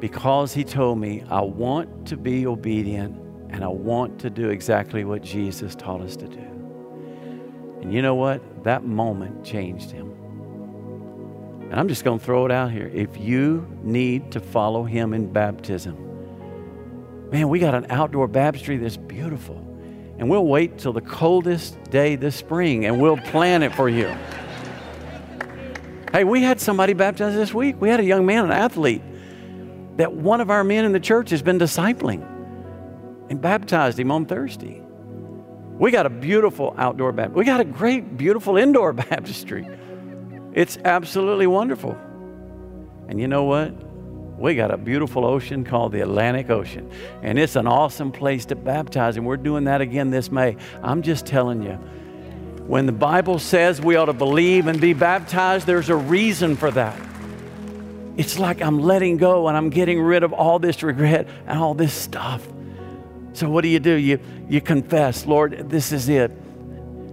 Because 0.00 0.52
he 0.52 0.64
told 0.64 0.98
me, 0.98 1.22
I 1.30 1.40
want 1.42 2.08
to 2.08 2.16
be 2.16 2.46
obedient 2.46 3.16
and 3.50 3.62
I 3.62 3.68
want 3.68 4.18
to 4.20 4.30
do 4.30 4.48
exactly 4.48 5.04
what 5.04 5.22
Jesus 5.22 5.74
taught 5.74 6.00
us 6.00 6.16
to 6.16 6.26
do. 6.26 6.38
And 7.80 7.92
you 7.92 8.02
know 8.02 8.14
what? 8.14 8.64
That 8.64 8.84
moment 8.84 9.44
changed 9.44 9.90
him. 9.90 10.12
And 11.70 11.74
I'm 11.74 11.88
just 11.88 12.04
going 12.04 12.18
to 12.18 12.24
throw 12.24 12.46
it 12.46 12.52
out 12.52 12.70
here. 12.70 12.90
If 12.92 13.16
you 13.18 13.66
need 13.82 14.32
to 14.32 14.40
follow 14.40 14.84
him 14.84 15.14
in 15.14 15.32
baptism, 15.32 15.96
man, 17.30 17.48
we 17.48 17.58
got 17.58 17.74
an 17.74 17.86
outdoor 17.90 18.28
baptistry 18.28 18.76
that's 18.76 18.96
beautiful. 18.96 19.65
And 20.18 20.30
we'll 20.30 20.46
wait 20.46 20.78
till 20.78 20.92
the 20.92 21.00
coldest 21.00 21.82
day 21.90 22.16
this 22.16 22.36
spring 22.36 22.86
and 22.86 23.00
we'll 23.00 23.18
plan 23.18 23.62
it 23.62 23.74
for 23.74 23.88
you. 23.88 24.14
Hey, 26.12 26.24
we 26.24 26.42
had 26.42 26.60
somebody 26.60 26.94
baptized 26.94 27.36
this 27.36 27.52
week. 27.52 27.80
We 27.80 27.90
had 27.90 28.00
a 28.00 28.04
young 28.04 28.24
man, 28.24 28.44
an 28.44 28.50
athlete, 28.50 29.02
that 29.96 30.12
one 30.12 30.40
of 30.40 30.50
our 30.50 30.64
men 30.64 30.84
in 30.84 30.92
the 30.92 31.00
church 31.00 31.30
has 31.30 31.42
been 31.42 31.58
discipling 31.58 32.24
and 33.28 33.40
baptized 33.40 33.98
him 33.98 34.10
on 34.10 34.24
Thursday. 34.24 34.82
We 35.78 35.90
got 35.90 36.06
a 36.06 36.10
beautiful 36.10 36.74
outdoor 36.78 37.12
baptistry. 37.12 37.38
We 37.38 37.44
got 37.44 37.60
a 37.60 37.64
great, 37.64 38.16
beautiful 38.16 38.56
indoor 38.56 38.92
baptistry. 38.94 39.68
It's 40.54 40.78
absolutely 40.78 41.46
wonderful. 41.46 41.98
And 43.08 43.20
you 43.20 43.28
know 43.28 43.44
what? 43.44 43.74
We 44.38 44.54
got 44.54 44.70
a 44.70 44.76
beautiful 44.76 45.24
ocean 45.24 45.64
called 45.64 45.92
the 45.92 46.00
Atlantic 46.00 46.50
Ocean. 46.50 46.90
And 47.22 47.38
it's 47.38 47.56
an 47.56 47.66
awesome 47.66 48.12
place 48.12 48.44
to 48.46 48.54
baptize. 48.54 49.16
And 49.16 49.24
we're 49.24 49.38
doing 49.38 49.64
that 49.64 49.80
again 49.80 50.10
this 50.10 50.30
May. 50.30 50.56
I'm 50.82 51.02
just 51.02 51.24
telling 51.24 51.62
you, 51.62 51.78
when 52.66 52.84
the 52.84 52.92
Bible 52.92 53.38
says 53.38 53.80
we 53.80 53.96
ought 53.96 54.06
to 54.06 54.12
believe 54.12 54.66
and 54.66 54.80
be 54.80 54.92
baptized, 54.92 55.66
there's 55.66 55.88
a 55.88 55.96
reason 55.96 56.56
for 56.56 56.70
that. 56.72 57.00
It's 58.16 58.38
like 58.38 58.60
I'm 58.60 58.80
letting 58.80 59.16
go 59.16 59.48
and 59.48 59.56
I'm 59.56 59.70
getting 59.70 60.00
rid 60.00 60.22
of 60.22 60.32
all 60.32 60.58
this 60.58 60.82
regret 60.82 61.28
and 61.46 61.58
all 61.58 61.74
this 61.74 61.92
stuff. 61.92 62.46
So, 63.34 63.48
what 63.48 63.62
do 63.62 63.68
you 63.68 63.78
do? 63.78 63.92
You, 63.92 64.18
you 64.48 64.60
confess, 64.60 65.26
Lord, 65.26 65.68
this 65.68 65.92
is 65.92 66.08
it. 66.08 66.30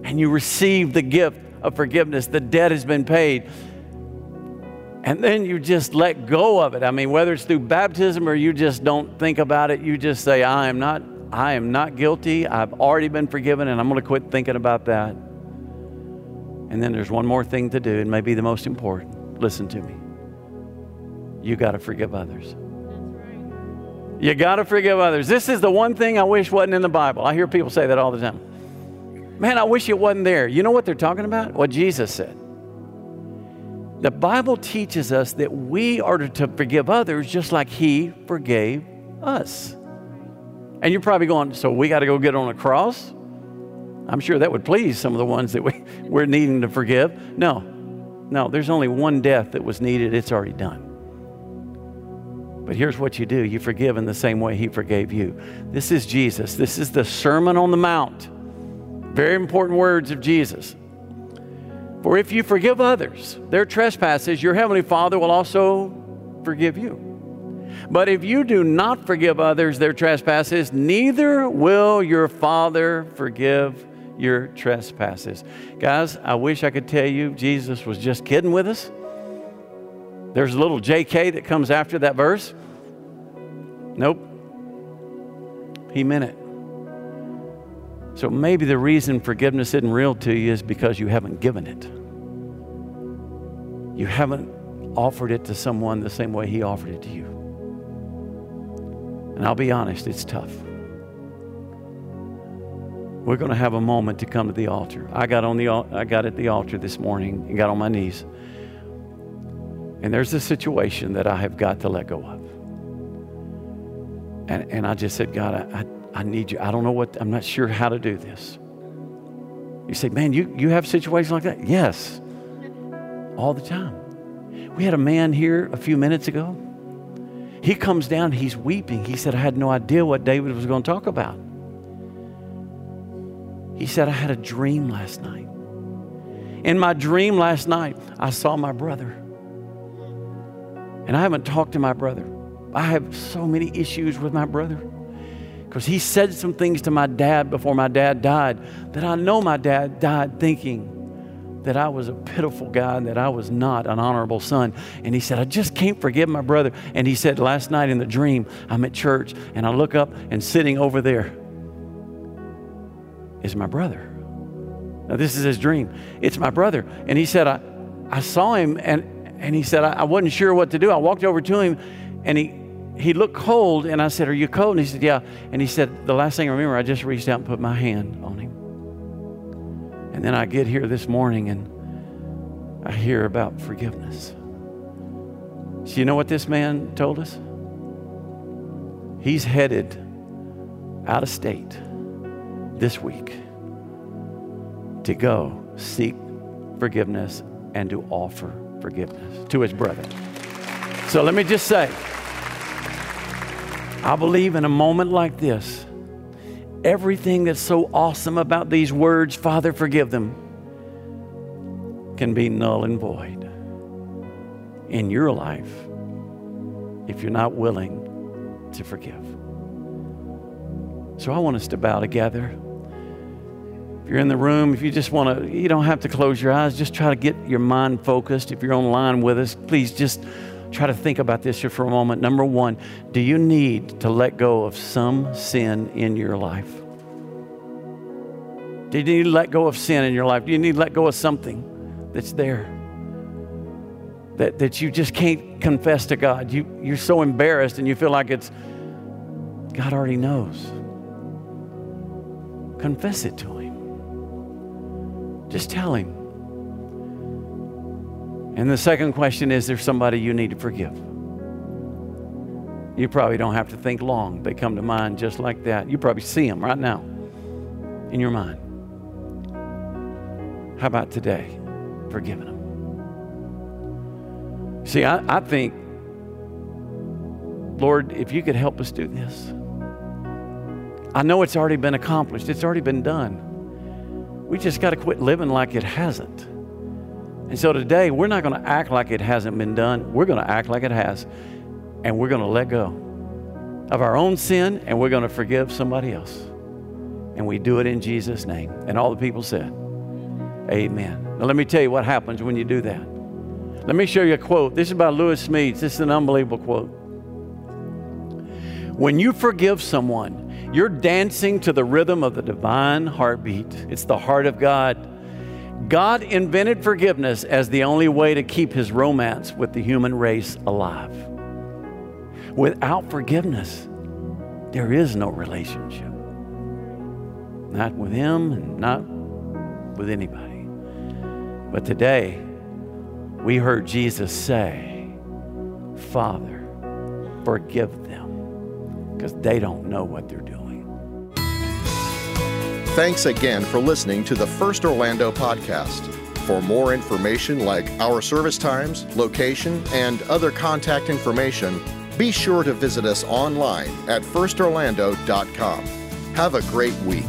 And 0.04 0.20
you 0.20 0.30
receive 0.30 0.94
the 0.94 1.02
gift 1.02 1.40
of 1.62 1.76
forgiveness. 1.76 2.28
The 2.28 2.40
debt 2.40 2.72
has 2.72 2.86
been 2.86 3.06
paid. 3.06 3.50
And 5.04 5.22
then 5.22 5.44
you 5.44 5.60
just 5.60 5.94
let 5.94 6.28
go 6.28 6.62
of 6.62 6.76
it. 6.76 6.84
I 6.84 6.92
mean, 6.92 7.12
whether 7.12 7.34
it's 7.34 7.44
through 7.44 7.60
baptism 7.60 8.28
or 8.28 8.34
you 8.34 8.54
just 8.54 8.86
don't 8.86 9.20
think 9.20 9.38
about 9.38 9.70
it, 9.70 9.82
you 9.82 9.98
just 9.98 10.24
say, 10.24 10.44
I 10.44 10.70
am 10.70 10.80
not, 10.80 11.04
I 11.32 11.54
am 11.54 11.74
not 11.74 11.98
guilty. 11.98 12.48
I've 12.48 12.74
already 12.74 13.10
been 13.10 13.28
forgiven, 13.28 13.68
and 13.68 13.82
I'm 13.82 13.90
going 13.90 14.00
to 14.00 14.08
quit 14.08 14.32
thinking 14.32 14.56
about 14.56 14.86
that. 14.86 15.10
And 15.10 16.82
then 16.82 16.94
there's 16.94 17.12
one 17.12 17.26
more 17.26 17.44
thing 17.44 17.70
to 17.72 17.82
do, 17.82 18.00
and 18.00 18.10
maybe 18.10 18.34
the 18.34 18.42
most 18.42 18.66
important. 18.66 19.42
Listen 19.42 19.68
to 19.68 19.82
me. 19.82 19.96
You 21.42 21.58
got 21.58 21.72
to 21.72 21.80
forgive 21.80 22.16
others. 22.16 22.56
You 24.22 24.34
got 24.36 24.56
to 24.56 24.64
forgive 24.64 25.00
others. 25.00 25.28
This 25.28 25.50
is 25.50 25.60
the 25.60 25.70
one 25.70 25.96
thing 25.96 26.18
I 26.18 26.24
wish 26.24 26.50
wasn't 26.50 26.76
in 26.76 26.82
the 26.82 26.88
Bible. 26.88 27.26
I 27.26 27.34
hear 27.34 27.46
people 27.46 27.70
say 27.70 27.88
that 27.88 27.98
all 27.98 28.12
the 28.12 28.22
time. 28.22 29.38
Man, 29.38 29.58
I 29.58 29.64
wish 29.64 29.90
it 29.90 30.00
wasn't 30.00 30.24
there. 30.24 30.48
You 30.48 30.64
know 30.64 30.72
what 30.72 30.86
they're 30.86 30.96
talking 30.96 31.26
about? 31.26 31.52
What 31.52 31.72
Jesus 31.72 32.14
said. 32.14 32.40
The 34.04 34.12
Bible 34.12 34.58
teaches 34.58 35.14
us 35.14 35.32
that 35.34 35.50
we 35.50 36.02
are 36.02 36.18
to 36.18 36.48
forgive 36.50 36.90
others 36.90 37.32
just 37.32 37.54
like 37.54 37.70
He 37.70 38.12
forgave 38.28 38.84
us. 39.22 39.72
And 40.82 40.92
you're 40.92 41.00
probably 41.00 41.26
going, 41.26 41.54
so 41.54 41.72
we 41.72 41.88
got 41.88 42.00
to 42.00 42.06
go 42.06 42.20
get 42.20 42.36
on 42.36 42.50
a 42.50 42.54
cross? 42.54 43.14
I'm 44.10 44.20
sure 44.20 44.38
that 44.40 44.52
would 44.52 44.66
please 44.66 45.00
some 45.00 45.14
of 45.14 45.20
the 45.20 45.26
ones 45.26 45.54
that 45.54 45.64
we, 45.64 45.86
we're 46.02 46.26
needing 46.26 46.60
to 46.64 46.68
forgive. 46.68 47.38
No, 47.38 47.62
no, 48.30 48.50
there's 48.50 48.70
only 48.70 48.90
one 48.90 49.22
death 49.22 49.54
that 49.54 49.64
was 49.64 49.80
needed. 49.80 50.14
It's 50.14 50.34
already 50.34 50.52
done. 50.52 50.90
But 52.66 52.76
here's 52.76 53.00
what 53.00 53.18
you 53.18 53.26
do 53.26 53.38
you 53.38 53.60
forgive 53.60 53.96
in 53.96 54.04
the 54.04 54.14
same 54.14 54.42
way 54.42 54.58
He 54.58 54.68
forgave 54.68 55.14
you. 55.14 55.40
This 55.72 55.94
is 55.94 56.06
Jesus. 56.06 56.56
This 56.56 56.78
is 56.78 56.92
the 56.92 57.06
Sermon 57.06 57.56
on 57.56 57.72
the 57.72 57.78
Mount. 57.78 58.30
Very 59.16 59.36
important 59.36 59.80
words 59.80 60.12
of 60.12 60.20
Jesus. 60.20 60.76
For 62.04 62.18
if 62.18 62.34
you 62.34 62.44
forgive 62.44 62.82
others 62.82 63.40
their 63.50 63.66
trespasses, 63.66 64.44
your 64.44 64.54
heavenly 64.54 64.82
Father 64.82 65.18
will 65.18 65.32
also 65.32 65.94
forgive 66.44 66.78
you. 66.78 67.14
But 67.90 68.10
if 68.10 68.24
you 68.24 68.44
do 68.44 68.64
not 68.64 69.08
forgive 69.08 69.40
others 69.40 69.80
their 69.80 69.94
trespasses, 69.94 70.74
neither 70.74 71.50
will 71.50 72.04
your 72.04 72.28
Father 72.28 73.08
forgive 73.16 73.86
your 74.18 74.48
trespasses. 74.48 75.44
Guys, 75.80 76.18
I 76.18 76.36
wish 76.36 76.64
I 76.64 76.70
could 76.70 76.88
tell 76.88 77.08
you 77.08 77.32
Jesus 77.32 77.86
was 77.86 77.98
just 77.98 78.26
kidding 78.26 78.52
with 78.52 78.68
us. 78.68 78.92
There's 80.34 80.54
a 80.54 80.60
little 80.60 80.80
JK 80.80 81.34
that 81.34 81.46
comes 81.46 81.72
after 81.72 82.00
that 82.00 82.16
verse. 82.16 82.54
Nope. 83.96 84.20
He 85.94 86.04
meant 86.04 86.26
it. 86.26 86.43
So 88.16 88.30
maybe 88.30 88.66
the 88.66 88.78
reason 88.78 89.20
forgiveness 89.20 89.74
isn't 89.74 89.90
real 89.90 90.14
to 90.16 90.34
you 90.34 90.54
is 90.54 90.62
because 90.62 91.00
you 91.00 91.08
haven't 91.08 91.40
given 91.40 91.66
it. 91.66 91.86
You 93.98 94.06
haven't 94.06 94.50
offered 94.96 95.32
it 95.32 95.46
to 95.46 95.56
someone 95.56 96.00
the 96.00 96.10
same 96.10 96.34
way 96.34 96.48
He 96.48 96.62
offered 96.62 96.90
it 96.90 97.02
to 97.04 97.10
you. 97.10 97.26
And 99.36 99.46
I'll 99.46 99.56
be 99.56 99.72
honest, 99.72 100.06
it's 100.08 100.24
tough. 100.24 100.54
We're 103.26 103.38
going 103.38 103.50
to 103.50 103.56
have 103.56 103.74
a 103.74 103.82
moment 103.82 104.20
to 104.20 104.26
come 104.26 104.48
to 104.48 104.54
the 104.54 104.68
altar. 104.68 105.10
I 105.14 105.28
got 105.28 105.44
on 105.44 105.58
the 105.58 105.70
I 105.70 106.04
got 106.04 106.26
at 106.26 106.36
the 106.36 106.50
altar 106.50 106.78
this 106.78 107.00
morning 107.00 107.46
and 107.48 107.58
got 107.58 107.70
on 107.70 107.78
my 107.78 107.88
knees. 107.88 108.26
And 110.02 110.14
there's 110.14 110.34
a 110.34 110.40
situation 110.40 111.14
that 111.14 111.26
I 111.26 111.38
have 111.38 111.56
got 111.56 111.80
to 111.80 111.90
let 111.90 112.08
go 112.08 112.22
of. 112.22 112.42
And, 114.50 114.70
and 114.70 114.86
I 114.86 114.94
just 114.94 115.16
said, 115.16 115.34
God, 115.34 115.56
I, 115.56 115.80
I, 115.80 115.86
I 116.14 116.24
need 116.24 116.52
you. 116.52 116.60
I 116.60 116.72
don't 116.72 116.84
know 116.84 116.92
what, 116.92 117.18
I'm 117.20 117.32
not 117.32 117.44
sure 117.44 117.68
how 117.68 117.90
to 117.90 118.00
do 118.00 118.18
this. 118.18 118.60
You 119.88 119.94
say, 119.94 120.10
man, 120.10 120.32
you, 120.34 120.54
you 120.58 120.70
have 120.70 120.88
situations 120.88 121.32
like 121.32 121.44
that? 121.44 121.68
Yes, 121.68 122.22
all 123.36 123.54
the 123.54 123.62
time. 123.62 124.76
We 124.76 124.84
had 124.84 124.94
a 124.94 124.98
man 124.98 125.34
here 125.34 125.70
a 125.74 125.78
few 125.78 125.98
minutes 125.98 126.28
ago. 126.28 126.56
He 127.62 127.76
comes 127.76 128.08
down, 128.08 128.32
he's 128.32 128.58
weeping. 128.58 129.06
He 129.06 129.16
said, 129.16 129.36
I 129.36 129.40
had 129.40 129.58
no 129.58 129.70
idea 129.70 130.06
what 130.06 130.24
David 130.24 130.54
was 130.54 130.66
going 130.66 130.84
to 130.84 130.92
talk 130.92 131.08
about. 131.08 131.40
He 133.78 133.88
said, 133.88 134.08
I 134.08 134.12
had 134.12 134.32
a 134.32 134.36
dream 134.36 134.90
last 134.90 135.22
night. 135.22 135.48
In 136.64 136.78
my 136.80 136.94
dream 136.94 137.38
last 137.38 137.68
night, 137.68 137.98
I 138.20 138.30
saw 138.30 138.56
my 138.56 138.72
brother. 138.72 139.12
And 141.08 141.18
I 141.18 141.22
haven't 141.22 141.46
talked 141.46 141.74
to 141.74 141.80
my 141.80 141.94
brother. 141.94 142.26
I 142.74 142.84
have 142.84 143.16
so 143.16 143.46
many 143.46 143.72
issues 143.78 144.18
with 144.20 144.34
my 144.34 144.46
brother 144.46 144.90
because 145.74 145.88
he 145.88 145.98
said 145.98 146.36
some 146.36 146.54
things 146.54 146.84
to 146.84 146.92
my 146.92 147.08
dad 147.08 147.50
before 147.50 147.74
my 147.74 147.88
dad 147.88 148.22
died 148.22 148.60
that 148.94 149.04
I 149.04 149.16
know 149.16 149.42
my 149.42 149.58
dad 149.58 150.00
died 150.00 150.40
thinking 150.40 151.62
that 151.64 151.76
I 151.76 151.90
was 151.90 152.10
a 152.10 152.14
pitiful 152.14 152.70
guy 152.70 152.98
and 152.98 153.08
that 153.08 153.18
I 153.18 153.30
was 153.30 153.50
not 153.50 153.88
an 153.88 153.98
honorable 153.98 154.40
son. 154.40 154.76
And 155.04 155.16
he 155.16 155.20
said, 155.20 155.40
I 155.40 155.46
just 155.46 155.74
can't 155.74 156.00
forgive 156.00 156.30
my 156.30 156.42
brother. 156.42 156.74
And 156.94 157.08
he 157.08 157.16
said, 157.16 157.40
Last 157.40 157.72
night 157.72 157.90
in 157.90 157.98
the 157.98 158.06
dream, 158.06 158.46
I'm 158.70 158.86
at 158.86 158.94
church 158.94 159.34
and 159.56 159.66
I 159.66 159.72
look 159.72 159.96
up 159.96 160.14
and 160.30 160.44
sitting 160.44 160.78
over 160.78 161.02
there 161.02 161.36
is 163.42 163.56
my 163.56 163.66
brother. 163.66 164.12
Now, 165.08 165.16
this 165.16 165.36
is 165.36 165.44
his 165.44 165.58
dream. 165.58 165.92
It's 166.22 166.38
my 166.38 166.52
brother. 166.52 166.86
And 167.08 167.18
he 167.18 167.26
said, 167.26 167.48
I, 167.48 167.60
I 168.12 168.20
saw 168.20 168.54
him 168.54 168.80
and 168.80 169.10
and 169.40 169.56
he 169.56 169.64
said, 169.64 169.84
I, 169.84 169.94
I 169.94 170.04
wasn't 170.04 170.34
sure 170.34 170.54
what 170.54 170.70
to 170.70 170.78
do. 170.78 170.92
I 170.92 170.98
walked 170.98 171.24
over 171.24 171.42
to 171.42 171.60
him 171.62 171.80
and 172.24 172.38
he, 172.38 172.63
he 172.98 173.14
looked 173.14 173.34
cold. 173.34 173.86
And 173.86 174.02
I 174.02 174.08
said, 174.08 174.28
Are 174.28 174.34
you 174.34 174.48
cold? 174.48 174.78
And 174.78 174.86
he 174.86 174.92
said, 174.92 175.04
Yeah. 175.04 175.22
And 175.52 175.62
he 175.62 175.68
said, 175.68 176.06
The 176.08 176.14
last 176.14 176.36
thing 176.36 176.50
I 176.50 176.52
remember, 176.52 176.76
I 176.76 176.84
just 176.84 177.04
reached 177.04 177.28
out 177.28 177.40
and 177.40 177.46
put 177.46 177.60
my 177.60 177.74
hand 177.74 178.24
on 178.24 178.38
him. 178.38 178.52
And 180.14 180.24
then 180.24 180.36
I 180.36 180.46
get 180.46 180.68
here 180.68 180.88
this 180.88 181.08
morning 181.08 181.50
and 181.50 182.86
I 182.86 182.92
hear 182.92 183.26
about 183.26 183.60
forgiveness. 183.60 184.34
So, 185.86 185.98
you 185.98 186.06
know 186.06 186.16
what 186.16 186.28
this 186.28 186.48
man 186.48 186.94
told 186.96 187.20
us? 187.20 187.38
He's 189.22 189.44
headed 189.44 189.98
out 191.08 191.24
of 191.24 191.30
state 191.30 191.78
this 192.76 193.02
week 193.02 193.36
to 195.04 195.14
go 195.14 195.64
seek 195.78 196.16
forgiveness 196.80 197.44
and 197.74 197.90
to 197.90 198.06
offer 198.10 198.54
forgiveness 198.82 199.48
to 199.50 199.62
his 199.62 199.74
brother. 199.74 200.04
So 201.08 201.24
let 201.24 201.34
me 201.34 201.44
just 201.44 201.68
say, 201.68 201.90
I 204.04 204.18
believe 204.18 204.56
in 204.56 204.66
a 204.66 204.70
moment 204.70 205.12
like 205.12 205.38
this, 205.38 205.86
everything 206.84 207.46
that's 207.46 207.62
so 207.62 207.90
awesome 207.94 208.38
about 208.38 208.70
these 208.70 208.92
words, 208.92 209.34
Father, 209.34 209.72
forgive 209.72 210.12
them, 210.12 210.36
can 212.18 212.34
be 212.34 212.50
null 212.50 212.84
and 212.84 213.00
void 213.00 213.50
in 214.90 215.10
your 215.10 215.32
life 215.32 215.72
if 217.08 217.22
you're 217.22 217.32
not 217.32 217.54
willing 217.54 218.70
to 218.74 218.84
forgive. 218.84 219.26
So 221.18 221.32
I 221.32 221.38
want 221.38 221.56
us 221.56 221.70
to 221.70 221.78
bow 221.78 222.02
together. 222.02 222.60
If 224.04 224.10
you're 224.10 224.20
in 224.20 224.28
the 224.28 224.36
room, 224.36 224.74
if 224.74 224.82
you 224.82 224.92
just 224.92 225.14
want 225.14 225.40
to, 225.40 225.50
you 225.50 225.70
don't 225.70 225.86
have 225.86 226.02
to 226.02 226.10
close 226.10 226.42
your 226.42 226.52
eyes. 226.52 226.78
Just 226.78 226.94
try 226.94 227.10
to 227.10 227.16
get 227.16 227.38
your 227.48 227.60
mind 227.60 228.04
focused. 228.04 228.52
If 228.52 228.62
you're 228.62 228.74
online 228.74 229.22
with 229.22 229.40
us, 229.40 229.56
please 229.56 229.94
just 229.94 230.22
try 230.74 230.88
to 230.88 230.94
think 230.94 231.20
about 231.20 231.42
this 231.42 231.62
here 231.62 231.70
for 231.70 231.86
a 231.86 231.90
moment. 231.90 232.22
Number 232.22 232.44
one, 232.44 232.78
do 233.12 233.20
you 233.20 233.38
need 233.38 234.02
to 234.02 234.10
let 234.10 234.38
go 234.38 234.66
of 234.66 234.76
some 234.76 235.34
sin 235.36 235.90
in 235.90 236.16
your 236.16 236.38
life? 236.38 236.70
Do 238.90 238.98
you 239.00 239.04
need 239.04 239.24
to 239.24 239.30
let 239.30 239.50
go 239.50 239.68
of 239.68 239.78
sin 239.78 240.04
in 240.04 240.14
your 240.14 240.26
life? 240.26 240.46
Do 240.46 240.52
you 240.52 240.60
need 240.60 240.74
to 240.74 240.80
let 240.80 240.94
go 240.94 241.08
of 241.08 241.16
something 241.16 242.10
that's 242.14 242.34
there? 242.34 242.70
That, 244.38 244.60
that 244.60 244.82
you 244.82 244.92
just 244.92 245.14
can't 245.14 245.62
confess 245.62 246.08
to 246.08 246.16
God. 246.16 246.52
You, 246.52 246.80
you're 246.82 246.98
so 246.98 247.22
embarrassed 247.22 247.78
and 247.78 247.88
you 247.88 247.96
feel 247.96 248.10
like 248.10 248.30
it's, 248.30 248.52
God 249.74 249.94
already 249.94 250.18
knows. 250.18 250.62
Confess 252.80 253.26
it 253.26 253.38
to 253.40 253.58
Him. 253.58 253.74
Just 255.54 255.70
tell 255.70 255.94
him. 255.94 256.23
And 258.56 258.70
the 258.70 258.78
second 258.78 259.14
question 259.14 259.52
is 259.52 259.66
there 259.66 259.78
somebody 259.78 260.20
you 260.20 260.34
need 260.34 260.52
to 260.52 260.56
forgive? 260.56 260.96
You 262.96 263.10
probably 263.10 263.38
don't 263.38 263.56
have 263.56 263.70
to 263.70 263.78
think 263.78 264.02
long. 264.02 264.44
They 264.44 264.54
come 264.54 264.76
to 264.76 264.84
mind 264.84 265.18
just 265.18 265.40
like 265.40 265.64
that. 265.64 265.90
You 265.90 265.98
probably 265.98 266.22
see 266.22 266.48
them 266.48 266.64
right 266.64 266.78
now 266.78 267.00
in 268.12 268.20
your 268.20 268.30
mind. 268.30 268.60
How 270.80 270.86
about 270.88 271.10
today? 271.10 271.60
Forgiving 272.12 272.46
them. 272.46 272.54
See, 274.86 275.04
I, 275.04 275.38
I 275.38 275.40
think, 275.40 275.74
Lord, 277.82 278.12
if 278.12 278.32
you 278.32 278.44
could 278.44 278.56
help 278.56 278.80
us 278.80 278.92
do 278.92 279.08
this. 279.08 279.52
I 281.16 281.24
know 281.24 281.42
it's 281.42 281.56
already 281.56 281.78
been 281.78 281.96
accomplished, 281.96 282.50
it's 282.50 282.64
already 282.64 282.82
been 282.82 283.02
done. 283.02 284.48
We 284.48 284.60
just 284.60 284.80
got 284.82 284.92
to 284.92 284.96
quit 284.96 285.20
living 285.20 285.50
like 285.50 285.74
it 285.74 285.84
hasn't. 285.84 286.53
And 287.54 287.60
so 287.60 287.72
today, 287.72 288.10
we're 288.10 288.26
not 288.26 288.42
going 288.42 288.60
to 288.60 288.68
act 288.68 288.90
like 288.90 289.12
it 289.12 289.22
hasn't 289.22 289.56
been 289.60 289.76
done. 289.76 290.12
We're 290.12 290.26
going 290.26 290.44
to 290.44 290.50
act 290.50 290.70
like 290.70 290.82
it 290.82 290.90
has. 290.90 291.28
And 292.04 292.18
we're 292.18 292.28
going 292.28 292.42
to 292.42 292.48
let 292.48 292.68
go 292.68 292.88
of 293.92 294.02
our 294.02 294.18
own 294.18 294.38
sin 294.38 294.82
and 294.88 295.00
we're 295.00 295.10
going 295.10 295.22
to 295.22 295.30
forgive 295.30 295.72
somebody 295.72 296.14
else. 296.14 296.36
And 297.36 297.46
we 297.46 297.60
do 297.60 297.78
it 297.78 297.86
in 297.86 298.02
Jesus' 298.02 298.48
name. 298.48 298.72
And 298.88 298.98
all 298.98 299.12
the 299.12 299.18
people 299.18 299.44
said, 299.44 299.72
Amen. 300.72 301.38
Now, 301.38 301.46
let 301.46 301.56
me 301.56 301.64
tell 301.64 301.84
you 301.84 301.92
what 301.92 302.06
happens 302.06 302.42
when 302.42 302.56
you 302.56 302.64
do 302.64 302.82
that. 302.82 303.08
Let 303.86 303.96
me 303.96 304.08
show 304.08 304.24
you 304.24 304.34
a 304.34 304.38
quote. 304.40 304.74
This 304.74 304.88
is 304.88 304.96
by 304.96 305.10
Lewis 305.10 305.48
Smedes. 305.48 305.80
This 305.80 305.94
is 305.94 306.00
an 306.00 306.10
unbelievable 306.10 306.58
quote. 306.58 306.90
When 308.98 309.20
you 309.20 309.32
forgive 309.32 309.80
someone, 309.80 310.72
you're 310.74 310.90
dancing 310.90 311.60
to 311.60 311.72
the 311.72 311.84
rhythm 311.84 312.24
of 312.24 312.34
the 312.34 312.42
divine 312.42 313.06
heartbeat. 313.06 313.76
It's 313.90 314.06
the 314.06 314.18
heart 314.18 314.48
of 314.48 314.58
God. 314.58 315.13
God 315.88 316.24
invented 316.24 316.84
forgiveness 316.84 317.44
as 317.44 317.70
the 317.70 317.84
only 317.84 318.08
way 318.08 318.34
to 318.34 318.44
keep 318.44 318.74
his 318.74 318.92
romance 318.92 319.54
with 319.54 319.74
the 319.74 319.82
human 319.82 320.16
race 320.16 320.58
alive. 320.66 321.14
Without 322.56 323.10
forgiveness, 323.10 323.88
there 324.72 324.94
is 324.94 325.16
no 325.16 325.30
relationship. 325.30 326.12
Not 327.72 327.94
with 327.94 328.12
him 328.12 328.52
and 328.52 328.78
not 328.78 329.02
with 329.98 330.10
anybody. 330.10 330.68
But 331.72 331.86
today, 331.86 332.40
we 333.44 333.58
heard 333.58 333.86
Jesus 333.86 334.32
say, 334.32 335.12
Father, 336.12 336.68
forgive 337.44 338.08
them 338.08 339.14
because 339.16 339.34
they 339.42 339.60
don't 339.60 339.90
know 339.90 340.04
what 340.04 340.30
they're 340.30 340.40
doing. 340.40 340.53
Thanks 342.96 343.26
again 343.26 343.66
for 343.66 343.80
listening 343.80 344.24
to 344.26 344.36
the 344.36 344.46
First 344.46 344.86
Orlando 344.86 345.32
podcast. 345.32 346.14
For 346.46 346.62
more 346.62 346.94
information 346.94 347.66
like 347.66 347.90
our 348.00 348.22
service 348.22 348.56
times, 348.56 349.06
location, 349.18 349.84
and 349.94 350.22
other 350.24 350.52
contact 350.52 351.10
information, 351.10 351.82
be 352.20 352.32
sure 352.32 352.62
to 352.62 352.72
visit 352.72 353.04
us 353.04 353.24
online 353.24 353.90
at 354.08 354.22
firstorlando.com. 354.22 355.84
Have 356.36 356.54
a 356.54 356.62
great 356.70 356.94
week. 357.02 357.26